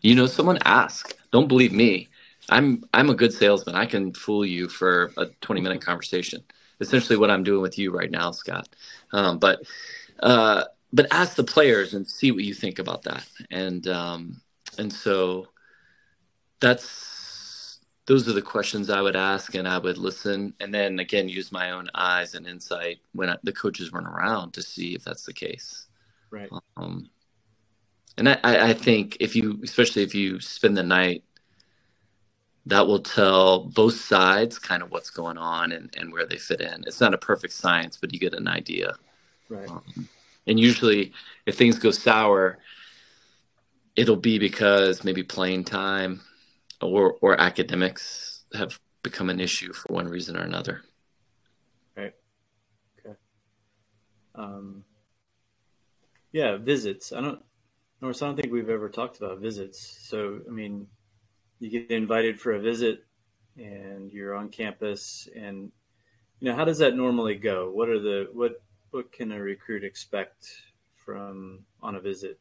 You 0.03 0.17
know, 0.17 0.27
someone 0.27 0.59
ask. 0.65 1.17
Don't 1.31 1.47
believe 1.47 1.73
me. 1.73 2.09
I'm 2.49 2.85
I'm 2.95 3.11
a 3.11 3.15
good 3.15 3.33
salesman. 3.33 3.75
I 3.75 3.87
can 3.87 4.12
fool 4.12 4.45
you 4.45 4.69
for 4.69 5.12
a 5.17 5.26
20 5.41 5.61
minute 5.61 5.83
conversation. 5.83 6.43
Essentially, 6.81 7.17
what 7.19 7.31
I'm 7.31 7.43
doing 7.43 7.62
with 7.62 7.79
you 7.79 7.91
right 7.91 8.11
now, 8.11 8.31
Scott. 8.31 8.69
Um, 9.12 9.38
but 9.38 9.62
uh, 10.21 10.65
but 10.93 11.07
ask 11.11 11.37
the 11.37 11.45
players 11.45 11.95
and 11.95 12.07
see 12.07 12.31
what 12.31 12.45
you 12.45 12.55
think 12.55 12.79
about 12.79 13.03
that. 13.03 13.26
And 13.50 13.87
um, 13.88 14.41
and 14.79 14.93
so 14.93 15.49
that's 16.61 17.81
those 18.07 18.29
are 18.29 18.33
the 18.33 18.43
questions 18.43 18.88
I 18.88 19.00
would 19.00 19.17
ask, 19.17 19.55
and 19.55 19.67
I 19.67 19.79
would 19.79 19.99
listen, 19.99 20.55
and 20.61 20.73
then 20.73 21.00
again 21.00 21.29
use 21.29 21.50
my 21.50 21.73
own 21.73 21.88
eyes 21.95 22.35
and 22.35 22.47
insight 22.47 22.99
when 23.12 23.31
I, 23.31 23.37
the 23.43 23.53
coaches 23.53 23.91
weren't 23.91 24.07
around 24.07 24.53
to 24.55 24.62
see 24.62 24.95
if 24.95 25.03
that's 25.03 25.25
the 25.25 25.33
case. 25.33 25.87
Right. 26.31 26.50
Um, 26.76 27.11
and 28.19 28.29
I, 28.29 28.38
I 28.45 28.73
think 28.73 29.17
if 29.21 29.37
you, 29.37 29.61
especially 29.62 30.03
if 30.03 30.15
you 30.15 30.41
spend 30.41 30.76
the 30.76 30.83
night 30.83 31.25
that 32.67 32.87
will 32.87 32.99
tell 32.99 33.61
both 33.61 33.95
sides 33.95 34.59
kind 34.59 34.83
of 34.83 34.91
what's 34.91 35.11
going 35.11 35.39
on 35.39 35.71
and, 35.73 35.95
and 35.97 36.13
where 36.13 36.27
they 36.27 36.37
fit 36.37 36.61
in. 36.61 36.85
It's 36.87 37.01
not 37.01 37.15
a 37.15 37.19
perfect 37.19 37.53
science, 37.53 37.97
but 37.97 38.13
you 38.13 38.19
get 38.19 38.35
an 38.35 38.49
idea. 38.49 38.97
Right. 39.49 39.71
Um, 39.71 40.09
and 40.49 40.59
usually, 40.59 41.13
if 41.47 41.57
things 41.57 41.79
go 41.79 41.93
sour, 41.93 42.59
it'll 43.95 44.17
be 44.17 44.39
because 44.39 45.05
maybe 45.05 45.23
playing 45.23 45.65
time 45.65 46.21
or 46.83 47.17
or 47.21 47.41
academics 47.41 48.45
have 48.55 48.79
become 49.03 49.31
an 49.31 49.41
issue 49.41 49.73
for 49.73 49.93
one 49.93 50.09
reason 50.09 50.37
or 50.37 50.43
another. 50.43 50.83
Right. 51.97 52.15
Okay. 52.99 53.17
Um, 54.35 54.85
yeah, 56.33 56.57
visits. 56.57 57.13
I 57.13 57.21
don't. 57.21 57.41
Norris, 58.03 58.21
I 58.23 58.27
don't 58.27 58.37
think 58.37 58.53
we've 58.53 58.69
ever 58.69 58.89
talked 58.89 59.17
about 59.17 59.39
visits. 59.39 59.99
So, 60.03 60.41
I 60.47 60.51
mean, 60.51 60.87
you 61.61 61.71
get 61.71 61.91
invited 61.91 62.41
for 62.41 62.53
a 62.53 62.61
visit 62.61 63.05
and 63.57 64.13
you're 64.13 64.35
on 64.35 64.49
campus 64.49 65.29
and 65.35 65.71
you 66.41 66.51
know 66.51 66.57
how 66.57 66.65
does 66.65 66.79
that 66.79 66.95
normally 66.95 67.37
go? 67.37 67.71
What 67.71 67.89
are 67.89 67.99
the 67.99 68.29
what 68.33 68.63
what 68.91 69.11
can 69.13 69.33
a 69.33 69.41
recruit 69.41 69.85
expect 69.85 70.49
from 70.95 71.61
on 71.83 71.97
a 71.97 72.01
visit 72.01 72.39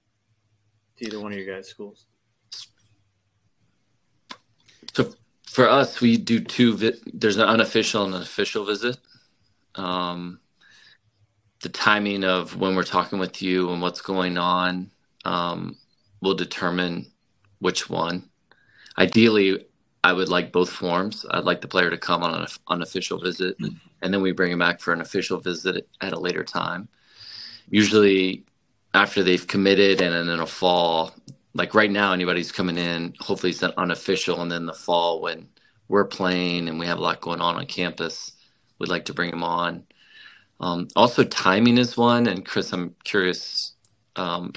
to 0.98 1.05
either 1.05 1.19
one 1.19 1.31
of 1.31 1.38
your 1.38 1.55
guys 1.55 1.67
schools? 1.67 2.05
So 4.93 5.13
for 5.45 5.69
us 5.69 6.01
we 6.01 6.17
do 6.17 6.41
two 6.41 6.75
vi- 6.75 7.00
there's 7.13 7.38
an 7.38 7.48
unofficial 7.48 8.05
and 8.05 8.15
an 8.15 8.22
official 8.22 8.65
visit. 8.65 8.98
Um, 9.75 10.39
the 11.61 11.70
timing 11.70 12.24
of 12.24 12.57
when 12.57 12.75
we're 12.75 12.83
talking 12.83 13.18
with 13.18 13.42
you 13.42 13.72
and 13.72 13.81
what's 13.81 14.01
going 14.01 14.37
on 14.37 14.92
um, 15.24 15.77
will 16.22 16.35
determine 16.35 17.11
which 17.59 17.89
one 17.89 18.29
ideally, 18.98 19.66
I 20.03 20.14
would 20.14 20.29
like 20.29 20.51
both 20.51 20.70
forms. 20.70 21.25
I'd 21.31 21.46
like 21.46 21.62
the 21.62 21.68
player 21.68 21.90
to 21.90 21.98
come 21.98 22.24
on 22.24 22.42
an 22.42 22.48
unofficial 22.68 23.20
visit, 23.20 23.58
mm-hmm. 23.60 23.75
and 24.01 24.14
then 24.14 24.22
we 24.22 24.31
bring 24.31 24.51
him 24.51 24.60
back 24.60 24.79
for 24.79 24.94
an 24.94 25.01
official 25.01 25.40
visit 25.40 25.88
at 26.01 26.14
a 26.14 26.20
later 26.20 26.44
time. 26.44 26.88
Usually, 27.70 28.46
after 28.94 29.24
they've 29.24 29.48
committed, 29.48 30.01
and 30.01 30.14
then 30.14 30.29
in 30.29 30.40
a 30.40 30.46
fall, 30.46 31.12
like 31.53 31.74
right 31.74 31.90
now, 31.90 32.14
anybody's 32.14 32.51
coming 32.51 32.77
in. 32.77 33.14
Hopefully, 33.20 33.51
it's 33.51 33.64
an 33.64 33.74
unofficial, 33.77 34.42
and 34.42 34.51
then 34.51 34.66
the 34.66 34.74
fall 34.74 35.22
when 35.22 35.48
we're 35.88 36.05
playing 36.05 36.68
and 36.68 36.79
we 36.79 36.86
have 36.88 36.98
a 36.98 37.01
lot 37.01 37.22
going 37.22 37.42
on 37.42 37.55
on 37.55 37.66
campus, 37.66 38.34
we'd 38.79 38.90
like 38.90 39.05
to 39.05 39.14
bring 39.14 39.31
him 39.31 39.44
on. 39.44 39.84
Um, 40.60 40.88
also, 40.96 41.24
timing 41.24 41.77
is 41.77 41.98
one, 41.98 42.27
and 42.27 42.46
Chris, 42.46 42.72
I'm 42.72 42.96
curious 43.03 43.74
um, 44.16 44.53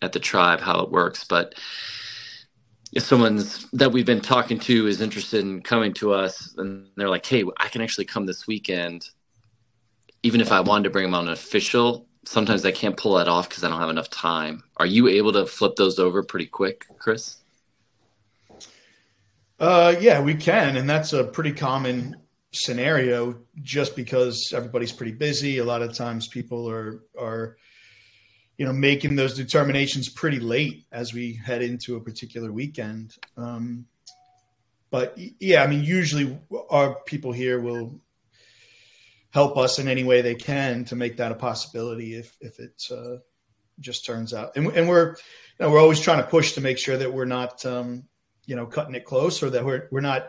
at 0.00 0.12
the 0.12 0.20
tribe 0.20 0.60
how 0.60 0.80
it 0.80 0.90
works, 0.90 1.24
but 1.24 1.54
if 2.92 3.04
someone's 3.04 3.68
that 3.70 3.92
we've 3.92 4.06
been 4.06 4.20
talking 4.20 4.58
to 4.60 4.86
is 4.86 5.00
interested 5.00 5.44
in 5.44 5.62
coming 5.62 5.92
to 5.94 6.12
us 6.12 6.54
and 6.56 6.88
they're 6.96 7.08
like, 7.08 7.24
hey, 7.26 7.44
I 7.58 7.68
can 7.68 7.82
actually 7.82 8.06
come 8.06 8.26
this 8.26 8.46
weekend, 8.46 9.08
even 10.22 10.40
if 10.40 10.50
I 10.50 10.60
wanted 10.60 10.84
to 10.84 10.90
bring 10.90 11.04
them 11.04 11.14
on 11.14 11.26
an 11.26 11.32
official, 11.32 12.06
sometimes 12.24 12.64
I 12.64 12.72
can't 12.72 12.96
pull 12.96 13.14
that 13.14 13.28
off 13.28 13.48
because 13.48 13.64
I 13.64 13.68
don't 13.68 13.80
have 13.80 13.90
enough 13.90 14.10
time. 14.10 14.64
Are 14.76 14.86
you 14.86 15.08
able 15.08 15.32
to 15.32 15.46
flip 15.46 15.76
those 15.76 15.98
over 15.98 16.22
pretty 16.22 16.46
quick, 16.46 16.84
Chris? 16.98 17.36
Uh, 19.58 19.94
yeah, 20.00 20.20
we 20.20 20.34
can, 20.34 20.76
and 20.76 20.88
that's 20.88 21.12
a 21.12 21.24
pretty 21.24 21.52
common 21.52 22.16
scenario. 22.52 23.36
Just 23.62 23.94
because 23.94 24.52
everybody's 24.54 24.92
pretty 24.92 25.12
busy, 25.12 25.58
a 25.58 25.64
lot 25.64 25.82
of 25.82 25.94
times 25.94 26.28
people 26.28 26.68
are 26.68 27.04
are 27.18 27.56
you 28.60 28.66
know, 28.66 28.74
making 28.74 29.16
those 29.16 29.32
determinations 29.32 30.10
pretty 30.10 30.38
late 30.38 30.84
as 30.92 31.14
we 31.14 31.32
head 31.32 31.62
into 31.62 31.96
a 31.96 32.00
particular 32.00 32.52
weekend. 32.52 33.16
Um, 33.38 33.86
but 34.90 35.16
yeah, 35.16 35.62
I 35.62 35.66
mean, 35.66 35.82
usually 35.82 36.38
our 36.68 36.96
people 37.06 37.32
here 37.32 37.58
will 37.58 37.98
help 39.30 39.56
us 39.56 39.78
in 39.78 39.88
any 39.88 40.04
way 40.04 40.20
they 40.20 40.34
can 40.34 40.84
to 40.84 40.94
make 40.94 41.16
that 41.16 41.32
a 41.32 41.36
possibility 41.36 42.14
if 42.14 42.36
if 42.42 42.60
it 42.60 42.84
uh, 42.90 43.16
just 43.78 44.04
turns 44.04 44.34
out. 44.34 44.54
And, 44.56 44.66
and 44.72 44.86
we're 44.86 45.12
you 45.12 45.16
know, 45.60 45.70
we're 45.70 45.80
always 45.80 46.00
trying 46.00 46.22
to 46.22 46.28
push 46.28 46.52
to 46.52 46.60
make 46.60 46.76
sure 46.76 46.98
that 46.98 47.10
we're 47.10 47.24
not 47.24 47.64
um, 47.64 48.04
you 48.44 48.56
know 48.56 48.66
cutting 48.66 48.94
it 48.94 49.06
close 49.06 49.42
or 49.42 49.48
that 49.48 49.64
we're 49.64 49.88
we're 49.90 50.02
not 50.02 50.28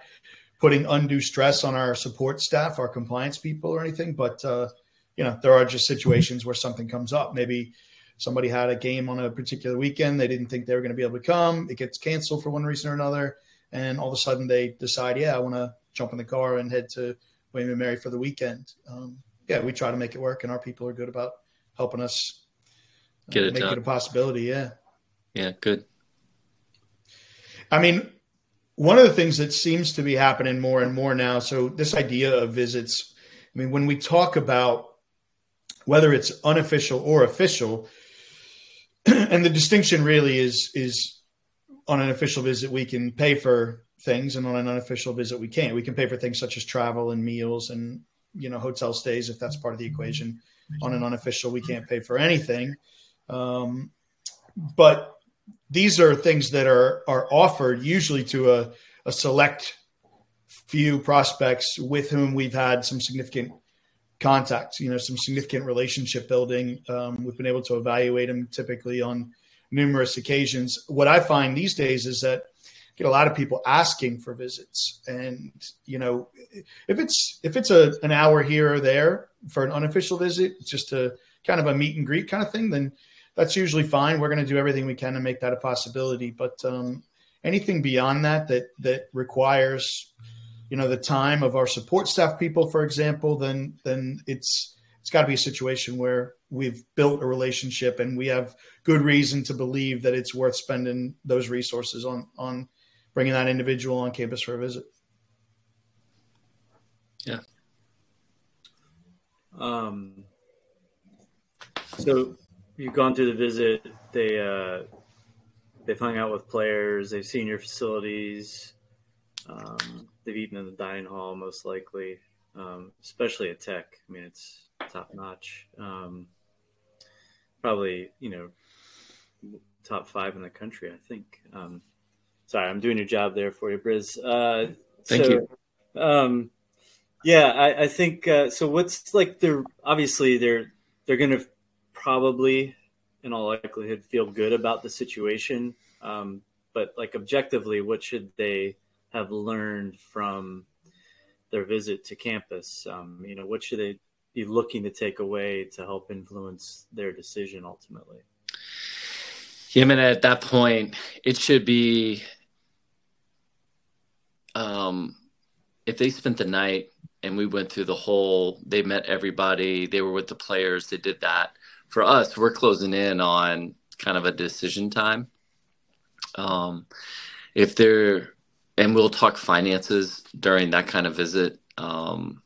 putting 0.62 0.86
undue 0.86 1.20
stress 1.20 1.66
on 1.66 1.76
our 1.76 1.96
support 1.96 2.40
staff, 2.40 2.80
our 2.80 2.88
compliance 2.88 3.38
people, 3.38 3.72
or 3.72 3.82
anything. 3.82 4.14
But 4.14 4.46
uh, 4.46 4.70
you 5.18 5.26
know, 5.26 5.38
there 5.44 5.52
are 5.52 5.66
just 5.66 5.86
situations 5.86 6.46
where 6.46 6.56
something 6.56 6.88
comes 6.88 7.12
up, 7.12 7.36
maybe 7.36 7.74
somebody 8.22 8.48
had 8.48 8.70
a 8.70 8.76
game 8.76 9.10
on 9.10 9.20
a 9.20 9.32
particular 9.32 9.76
weekend. 9.76 10.20
They 10.20 10.28
didn't 10.28 10.46
think 10.46 10.68
they 10.68 10.76
were 10.76 10.82
going 10.82 10.92
to 10.92 10.96
be 10.96 11.02
able 11.02 11.18
to 11.18 11.26
come. 11.26 11.68
It 11.72 11.78
gets 11.78 11.98
canceled 11.98 12.44
for 12.44 12.52
one 12.52 12.64
reason 12.64 12.92
or 12.92 12.94
another. 12.94 13.38
And 13.72 14.00
all 14.00 14.10
of 14.10 14.14
a 14.14 14.18
sudden 14.18 14.46
they 14.46 14.76
decide, 14.80 15.18
yeah, 15.18 15.36
I 15.36 15.40
want 15.40 15.56
to 15.56 15.74
jump 15.94 16.12
in 16.12 16.20
the 16.20 16.24
car 16.24 16.60
and 16.60 16.72
head 16.72 16.88
to 16.90 17.16
William 17.52 17.72
and 17.72 17.80
Mary 17.80 17.96
for 17.96 18.12
the 18.12 18.20
weekend. 18.20 18.74
Um, 18.88 19.18
yeah, 19.48 19.62
we 19.62 19.74
try 19.74 19.90
to 19.90 19.98
make 19.98 20.14
it 20.14 20.22
work, 20.22 20.44
and 20.44 20.52
our 20.52 20.60
people 20.60 20.88
are 20.88 20.94
good 20.94 21.10
about 21.10 21.32
helping 21.76 22.00
us 22.00 22.46
uh, 23.28 23.32
get 23.32 23.44
it 23.44 23.54
make 23.54 23.64
done. 23.64 23.74
it 23.74 23.80
a 23.80 23.82
possibility. 23.82 24.44
Yeah. 24.44 24.70
Yeah, 25.34 25.54
good. 25.60 25.86
I 27.72 27.80
mean, 27.80 28.08
one 28.76 29.00
of 29.00 29.06
the 29.06 29.14
things 29.14 29.40
that 29.40 29.52
seems 29.52 29.94
to 29.94 30.04
be 30.04 30.16
happening 30.16 30.60
more 30.60 30.84
and 30.84 30.94
more 30.94 31.16
now. 31.16 31.40
So 31.40 31.70
this 31.70 31.96
idea 31.96 32.36
of 32.36 32.54
visits. 32.54 33.16
I 33.56 33.60
mean, 33.60 33.72
when 33.72 33.88
we 33.88 33.98
talk 33.98 34.36
about 34.36 34.90
whether 35.86 36.14
it's 36.14 36.32
unofficial 36.44 37.00
or 37.00 37.24
official, 37.24 37.88
and 39.06 39.44
the 39.44 39.50
distinction 39.50 40.04
really 40.04 40.38
is 40.38 40.72
is 40.74 41.22
on 41.88 42.02
an 42.02 42.10
official 42.10 42.44
visit 42.44 42.72
we 42.72 42.86
can 42.86 43.12
pay 43.12 43.36
for 43.36 43.84
things 44.02 44.36
and 44.36 44.46
on 44.48 44.56
an 44.56 44.68
unofficial 44.68 45.14
visit 45.14 45.40
we 45.40 45.48
can't. 45.48 45.76
We 45.76 45.82
can 45.82 45.94
pay 45.94 46.08
for 46.08 46.18
things 46.18 46.40
such 46.40 46.58
as 46.58 46.66
travel 46.66 47.12
and 47.12 47.24
meals 47.24 47.70
and 47.70 48.02
you 48.34 48.50
know 48.50 48.60
hotel 48.60 48.94
stays 48.94 49.30
if 49.30 49.40
that's 49.40 49.58
part 49.58 49.74
of 49.74 49.80
the 49.80 49.86
equation. 49.86 50.42
On 50.82 50.94
an 50.94 51.04
unofficial 51.04 51.52
we 51.52 51.62
can't 51.62 51.88
pay 51.88 52.00
for 52.00 52.18
anything. 52.18 52.76
Um, 53.30 53.92
but 54.76 55.16
these 55.70 56.00
are 56.00 56.16
things 56.16 56.52
that 56.52 56.68
are 56.68 57.04
are 57.08 57.28
offered 57.32 57.82
usually 57.84 58.24
to 58.26 58.54
a, 58.54 58.72
a 59.06 59.12
select 59.12 59.78
few 60.48 61.00
prospects 61.00 61.78
with 61.80 62.10
whom 62.10 62.34
we've 62.34 62.54
had 62.54 62.86
some 62.86 63.02
significant 63.02 63.52
contact, 64.22 64.80
you 64.80 64.90
know, 64.90 64.98
some 64.98 65.18
significant 65.18 65.66
relationship 65.66 66.30
building. 66.30 66.80
Um, 66.88 67.26
we've 67.26 67.36
been 67.36 67.48
able 67.48 67.64
to 67.64 67.76
evaluate 67.76 68.30
them 68.30 68.48
typically 68.52 69.02
on 69.02 69.34
numerous 69.72 70.16
occasions. 70.16 70.78
What 70.88 71.08
I 71.08 71.20
find 71.20 71.58
these 71.58 71.76
days 71.76 72.06
is 72.06 72.22
that 72.22 72.44
I 72.44 72.94
get 72.98 73.08
a 73.08 73.10
lot 73.10 73.28
of 73.28 73.36
people 73.36 73.62
asking 73.66 74.20
for 74.20 74.34
visits, 74.34 75.02
and 75.08 75.52
you 75.86 76.00
know, 76.00 76.30
if 76.88 77.00
it's 77.00 77.40
if 77.44 77.58
it's 77.58 77.72
a 77.72 77.94
an 78.04 78.12
hour 78.12 78.44
here 78.44 78.74
or 78.74 78.80
there 78.80 79.30
for 79.50 79.66
an 79.66 79.72
unofficial 79.72 80.18
visit, 80.18 80.54
just 80.66 80.94
a 80.94 81.16
kind 81.46 81.60
of 81.60 81.68
a 81.68 81.76
meet 81.76 81.98
and 81.98 82.06
greet 82.06 82.30
kind 82.30 82.44
of 82.44 82.52
thing, 82.52 82.70
then 82.70 82.92
that's 83.36 83.56
usually 83.56 83.84
fine. 83.84 84.20
We're 84.20 84.30
going 84.30 84.46
to 84.46 84.46
do 84.46 84.58
everything 84.58 84.86
we 84.86 84.96
can 84.96 85.14
to 85.14 85.20
make 85.20 85.40
that 85.40 85.54
a 85.54 85.58
possibility. 85.58 86.30
But 86.30 86.64
um, 86.64 87.04
anything 87.44 87.82
beyond 87.82 88.26
that 88.26 88.48
that 88.50 88.68
that 88.80 89.06
requires 89.14 90.14
you 90.72 90.78
know 90.78 90.88
the 90.88 90.98
time 90.98 91.44
of 91.44 91.56
our 91.56 91.68
support 91.68 92.08
staff 92.08 92.40
people 92.40 92.70
for 92.72 92.84
example 92.84 93.38
then 93.38 93.78
then 93.84 94.22
it's 94.26 94.78
it's 95.02 95.10
got 95.10 95.22
to 95.22 95.28
be 95.28 95.34
a 95.34 95.38
situation 95.38 95.98
where 95.98 96.36
we've 96.50 96.84
built 96.96 97.22
a 97.22 97.26
relationship 97.26 98.00
and 98.00 98.18
we 98.18 98.28
have 98.28 98.56
good 98.84 99.02
reason 99.02 99.44
to 99.44 99.54
believe 99.54 100.04
that 100.04 100.14
it's 100.14 100.34
worth 100.34 100.56
spending 100.56 101.16
those 101.26 101.50
resources 101.50 102.06
on 102.06 102.28
on 102.38 102.70
bringing 103.14 103.34
that 103.34 103.50
individual 103.50 103.98
on 103.98 104.12
campus 104.12 104.42
for 104.42 104.56
a 104.56 104.58
visit. 104.58 104.84
Yeah. 107.26 107.40
Um, 109.60 110.24
so 111.98 112.38
you've 112.78 112.94
gone 112.94 113.14
through 113.14 113.34
the 113.34 113.38
visit. 113.38 113.86
They 114.14 114.40
uh, 114.40 114.84
they've 115.86 116.00
hung 116.00 116.18
out 116.18 116.32
with 116.32 116.48
players. 116.48 117.10
They've 117.10 117.26
seen 117.26 117.48
your 117.48 117.60
facilities. 117.60 118.74
Um, 119.50 120.08
they've 120.24 120.38
eaten 120.38 120.58
in 120.58 120.66
the 120.66 120.72
dining 120.72 121.06
hall, 121.06 121.36
most 121.36 121.66
likely, 121.66 122.20
um, 122.56 122.92
especially 123.02 123.50
at 123.50 123.60
Tech. 123.60 123.98
I 124.08 124.12
mean, 124.12 124.24
it's 124.24 124.62
top 124.92 125.14
notch. 125.14 125.68
Um, 125.78 126.28
probably, 127.62 128.12
you 128.20 128.30
know, 128.30 128.50
top 129.84 130.08
five 130.08 130.36
in 130.36 130.42
the 130.42 130.50
country, 130.50 130.92
I 130.92 130.98
think. 131.08 131.42
Um, 131.54 131.82
sorry, 132.46 132.70
I'm 132.70 132.80
doing 132.80 132.98
your 132.98 133.08
job 133.08 133.36
there 133.36 133.52
for 133.52 133.72
you, 133.72 133.78
Briz. 133.78 134.18
Uh, 134.18 134.74
Thank 135.06 135.26
so, 135.26 135.32
you. 135.32 136.02
Um, 136.02 136.50
yeah, 137.24 137.52
I, 137.52 137.84
I 137.84 137.88
think 137.88 138.28
uh, 138.28 138.50
so. 138.50 138.68
What's 138.68 139.14
like 139.14 139.40
they're 139.40 139.64
obviously 139.84 140.38
they're 140.38 140.74
they're 141.06 141.18
going 141.18 141.32
to 141.32 141.46
probably, 141.94 142.76
in 143.24 143.34
all 143.34 143.48
likelihood, 143.48 144.04
feel 144.04 144.26
good 144.26 144.54
about 144.54 144.82
the 144.82 144.90
situation. 144.90 145.76
Um, 146.02 146.42
but 146.74 146.94
like 146.98 147.16
objectively, 147.16 147.82
what 147.82 148.02
should 148.02 148.32
they 148.38 148.78
have 149.14 149.32
learned 149.32 150.00
from 150.00 150.66
their 151.52 151.66
visit 151.66 152.06
to 152.06 152.16
campus? 152.16 152.88
Um, 152.90 153.24
you 153.26 153.36
know, 153.36 153.46
what 153.46 153.64
should 153.64 153.80
they 153.80 154.00
be 154.34 154.46
looking 154.46 154.84
to 154.84 154.90
take 154.90 155.20
away 155.20 155.66
to 155.66 155.82
help 155.82 156.12
influence 156.12 156.88
their 156.94 157.12
decision 157.12 157.66
ultimately? 157.66 158.20
Yeah, 159.72 159.84
I 159.84 159.86
mean, 159.86 160.00
at 160.00 160.22
that 160.24 160.42
point, 160.42 160.96
it 161.24 161.38
should 161.38 161.66
be 161.66 162.24
um, 164.56 165.16
if 165.86 165.98
they 165.98 166.10
spent 166.10 166.38
the 166.38 166.46
night 166.46 166.90
and 167.24 167.38
we 167.38 167.46
went 167.46 167.72
through 167.72 167.86
the 167.86 167.96
whole, 167.96 168.62
they 168.66 168.82
met 168.82 169.06
everybody, 169.06 169.88
they 169.88 170.02
were 170.02 170.12
with 170.12 170.28
the 170.28 170.36
players, 170.36 170.88
they 170.88 170.98
did 170.98 171.22
that. 171.22 171.52
For 171.88 172.04
us, 172.04 172.38
we're 172.38 172.52
closing 172.52 172.94
in 172.94 173.22
on 173.22 173.76
kind 173.98 174.18
of 174.18 174.26
a 174.26 174.32
decision 174.32 174.90
time. 174.90 175.28
Um, 176.36 176.86
if 177.54 177.76
they're, 177.76 178.34
and 178.82 178.96
we'll 178.96 179.12
talk 179.12 179.38
finances 179.38 180.24
during 180.38 180.72
that 180.72 180.88
kind 180.88 181.06
of 181.06 181.16
visit. 181.16 181.60
Um, 181.78 182.42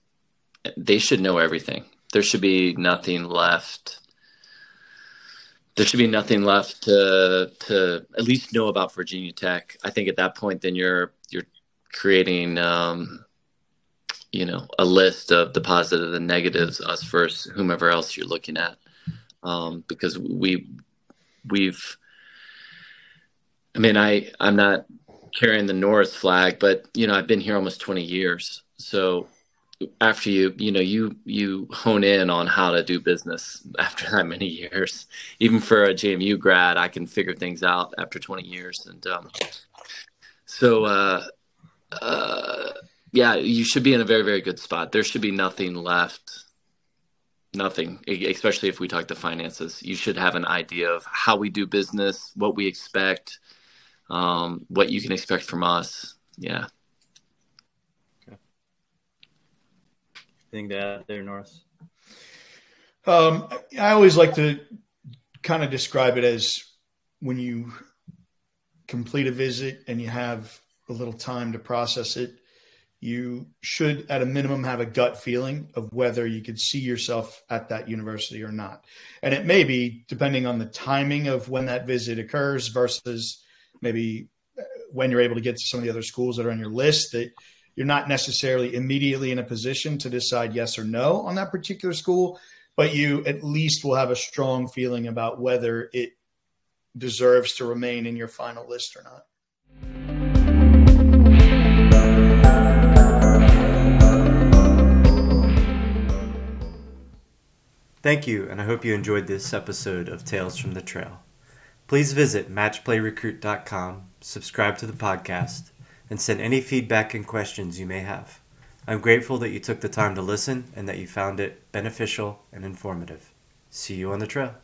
they 0.76 0.98
should 0.98 1.22
know 1.22 1.38
everything. 1.38 1.86
There 2.12 2.24
should 2.24 2.42
be 2.42 2.76
nothing 2.76 3.24
left. 3.24 4.00
There 5.78 5.86
should 5.86 5.98
be 5.98 6.08
nothing 6.08 6.44
left 6.44 6.84
to 6.84 7.52
to 7.68 8.06
at 8.18 8.24
least 8.24 8.54
know 8.54 8.68
about 8.68 8.94
Virginia 8.94 9.32
Tech. 9.32 9.78
I 9.82 9.92
think 9.92 10.10
at 10.10 10.18
that 10.18 10.36
point, 10.36 10.62
then 10.62 10.76
you're 10.76 11.14
you're 11.30 11.48
creating, 11.94 12.58
um, 12.58 13.24
you 14.34 14.46
know, 14.46 14.68
a 14.78 14.84
list 14.84 15.32
of 15.32 15.54
the 15.54 15.62
positives 15.62 15.96
positive 15.96 16.14
and 16.16 16.28
negatives, 16.28 16.82
us 16.82 17.02
first, 17.02 17.50
whomever 17.52 17.90
else 17.90 18.18
you're 18.18 18.28
looking 18.28 18.58
at, 18.58 18.78
um, 19.42 19.86
because 19.88 20.20
we 20.20 20.68
we've. 21.50 21.98
I 23.74 23.80
mean, 23.80 23.96
I 23.96 24.32
I'm 24.38 24.58
not 24.58 24.86
carrying 25.36 25.68
the 25.68 25.74
North 25.74 26.14
flag, 26.14 26.58
but 26.60 26.86
you 26.94 27.06
know, 27.06 27.14
I've 27.14 27.28
been 27.28 27.42
here 27.42 27.56
almost 27.56 27.82
20 27.82 28.02
years, 28.02 28.64
so 28.78 29.28
after 30.00 30.30
you 30.30 30.54
you 30.58 30.72
know 30.72 30.80
you 30.80 31.16
you 31.26 31.68
hone 31.72 32.04
in 32.04 32.30
on 32.30 32.48
how 32.48 32.72
to 32.72 32.84
do 32.84 33.00
business 33.00 33.66
after 33.80 34.10
that 34.12 34.26
many 34.26 34.48
years. 34.48 35.08
Even 35.40 35.60
for 35.60 35.84
a 35.84 35.94
jmu 35.94 36.40
grad 36.40 36.78
i 36.78 36.88
can 36.88 37.06
figure 37.06 37.36
things 37.36 37.64
out 37.64 37.94
after 37.98 38.20
20 38.20 38.44
years 38.44 38.86
and 38.88 39.06
um, 39.08 39.30
so 40.46 40.86
uh, 40.86 41.26
uh, 42.02 42.70
yeah 43.12 43.36
you 43.36 43.64
should 43.64 43.84
be 43.84 43.94
in 43.94 44.02
a 44.02 44.06
very 44.06 44.24
very 44.24 44.42
good 44.42 44.60
spot. 44.60 44.92
There 44.92 45.04
should 45.04 45.22
be 45.22 45.32
nothing 45.32 45.76
left 45.76 46.44
nothing 47.54 48.00
especially 48.08 48.70
if 48.70 48.80
we 48.80 48.88
talk 48.88 49.08
to 49.08 49.16
finances. 49.16 49.82
You 49.82 49.96
should 49.96 50.18
have 50.18 50.36
an 50.36 50.46
idea 50.46 50.90
of 50.90 51.06
how 51.06 51.38
we 51.38 51.50
do 51.50 51.66
business 51.66 52.32
what 52.36 52.56
we 52.56 52.68
expect 52.68 53.40
um, 54.10 54.66
what 54.70 54.90
you 54.90 55.02
can 55.02 55.12
expect 55.12 55.44
from 55.44 55.64
us 55.64 56.16
yeah 56.38 56.66
Anything 60.56 60.70
to 60.70 60.80
add 60.80 61.04
there, 61.08 61.22
Norris? 61.22 61.66
Um, 63.06 63.50
I 63.78 63.90
always 63.90 64.16
like 64.16 64.36
to 64.36 64.62
kind 65.44 65.66
of 65.66 65.70
describe 65.70 66.18
it 66.18 66.24
as 66.24 66.64
when 67.20 67.38
you 67.38 67.74
complete 68.88 69.28
a 69.28 69.32
visit 69.32 69.84
and 69.88 70.02
you 70.02 70.08
have 70.08 70.58
a 70.88 70.94
little 70.94 71.14
time 71.14 71.52
to 71.52 71.60
process 71.60 72.16
it, 72.16 72.36
you 73.02 73.48
should, 73.60 74.10
at 74.10 74.22
a 74.22 74.26
minimum, 74.26 74.64
have 74.64 74.80
a 74.80 74.86
gut 74.86 75.22
feeling 75.22 75.70
of 75.76 75.92
whether 75.92 76.26
you 76.26 76.42
could 76.42 76.60
see 76.60 76.80
yourself 76.80 77.44
at 77.50 77.68
that 77.68 77.90
university 77.90 78.42
or 78.42 78.54
not. 78.54 78.86
And 79.22 79.34
it 79.34 79.46
may 79.46 79.66
be, 79.66 80.06
depending 80.08 80.46
on 80.46 80.58
the 80.58 80.66
timing 80.66 81.28
of 81.28 81.50
when 81.50 81.66
that 81.66 81.86
visit 81.86 82.18
occurs 82.18 82.70
versus 82.70 83.44
maybe 83.82 84.28
uh, 84.58 84.64
when 84.92 85.12
you're 85.12 85.22
able 85.22 85.36
to 85.36 85.42
get 85.42 85.56
to 85.56 85.68
some 85.68 85.80
of 85.80 85.84
the 85.84 85.90
other 85.90 86.02
schools 86.02 86.38
that 86.38 86.46
are 86.46 86.52
on 86.52 86.60
your 86.60 86.70
list, 86.70 87.12
that 87.12 87.32
you're 87.76 87.86
not 87.86 88.08
necessarily 88.08 88.74
immediately 88.76 89.32
in 89.32 89.40
a 89.40 89.44
position 89.44 89.98
to 90.00 90.10
decide 90.10 90.56
yes 90.56 90.80
or 90.80 90.84
no 90.84 91.22
on 91.22 91.36
that 91.36 91.52
particular 91.52 91.94
school, 91.94 92.40
but 92.76 92.96
you 92.96 93.24
at 93.26 93.44
least 93.44 93.84
will 93.84 93.96
have 93.96 94.12
a 94.12 94.16
strong 94.16 94.68
feeling 94.68 95.08
about 95.08 95.40
whether 95.40 95.90
it 95.94 96.12
deserves 96.98 97.56
to 97.56 97.66
remain 97.66 98.06
in 98.06 98.16
your 98.16 98.30
final 98.30 98.68
list 98.68 98.96
or 98.96 99.04
not. 99.04 99.26
Thank 108.02 108.28
you, 108.28 108.48
and 108.52 108.62
I 108.62 108.66
hope 108.66 108.86
you 108.86 108.94
enjoyed 108.94 109.26
this 109.26 109.52
episode 109.52 110.10
of 110.10 110.24
Tales 110.24 110.58
from 110.58 110.76
the 110.76 110.82
Trail. 110.82 111.25
Please 111.88 112.14
visit 112.14 112.54
matchplayrecruit.com, 112.54 114.04
subscribe 114.20 114.78
to 114.80 114.88
the 114.88 114.94
podcast, 114.94 115.70
and 116.10 116.20
send 116.20 116.42
any 116.42 116.60
feedback 116.62 117.14
and 117.14 117.26
questions 117.26 117.80
you 117.80 117.86
may 117.86 118.00
have. 118.00 118.40
I'm 118.88 119.00
grateful 119.00 119.38
that 119.40 119.50
you 119.50 119.60
took 119.60 119.82
the 119.82 119.90
time 119.90 120.16
to 120.16 120.22
listen 120.22 120.66
and 120.76 120.90
that 120.90 120.98
you 120.98 121.08
found 121.08 121.40
it 121.40 121.72
beneficial 121.72 122.44
and 122.52 122.66
informative. 122.66 123.32
See 123.70 123.96
you 123.96 124.12
on 124.12 124.20
the 124.20 124.28
trail. 124.28 124.56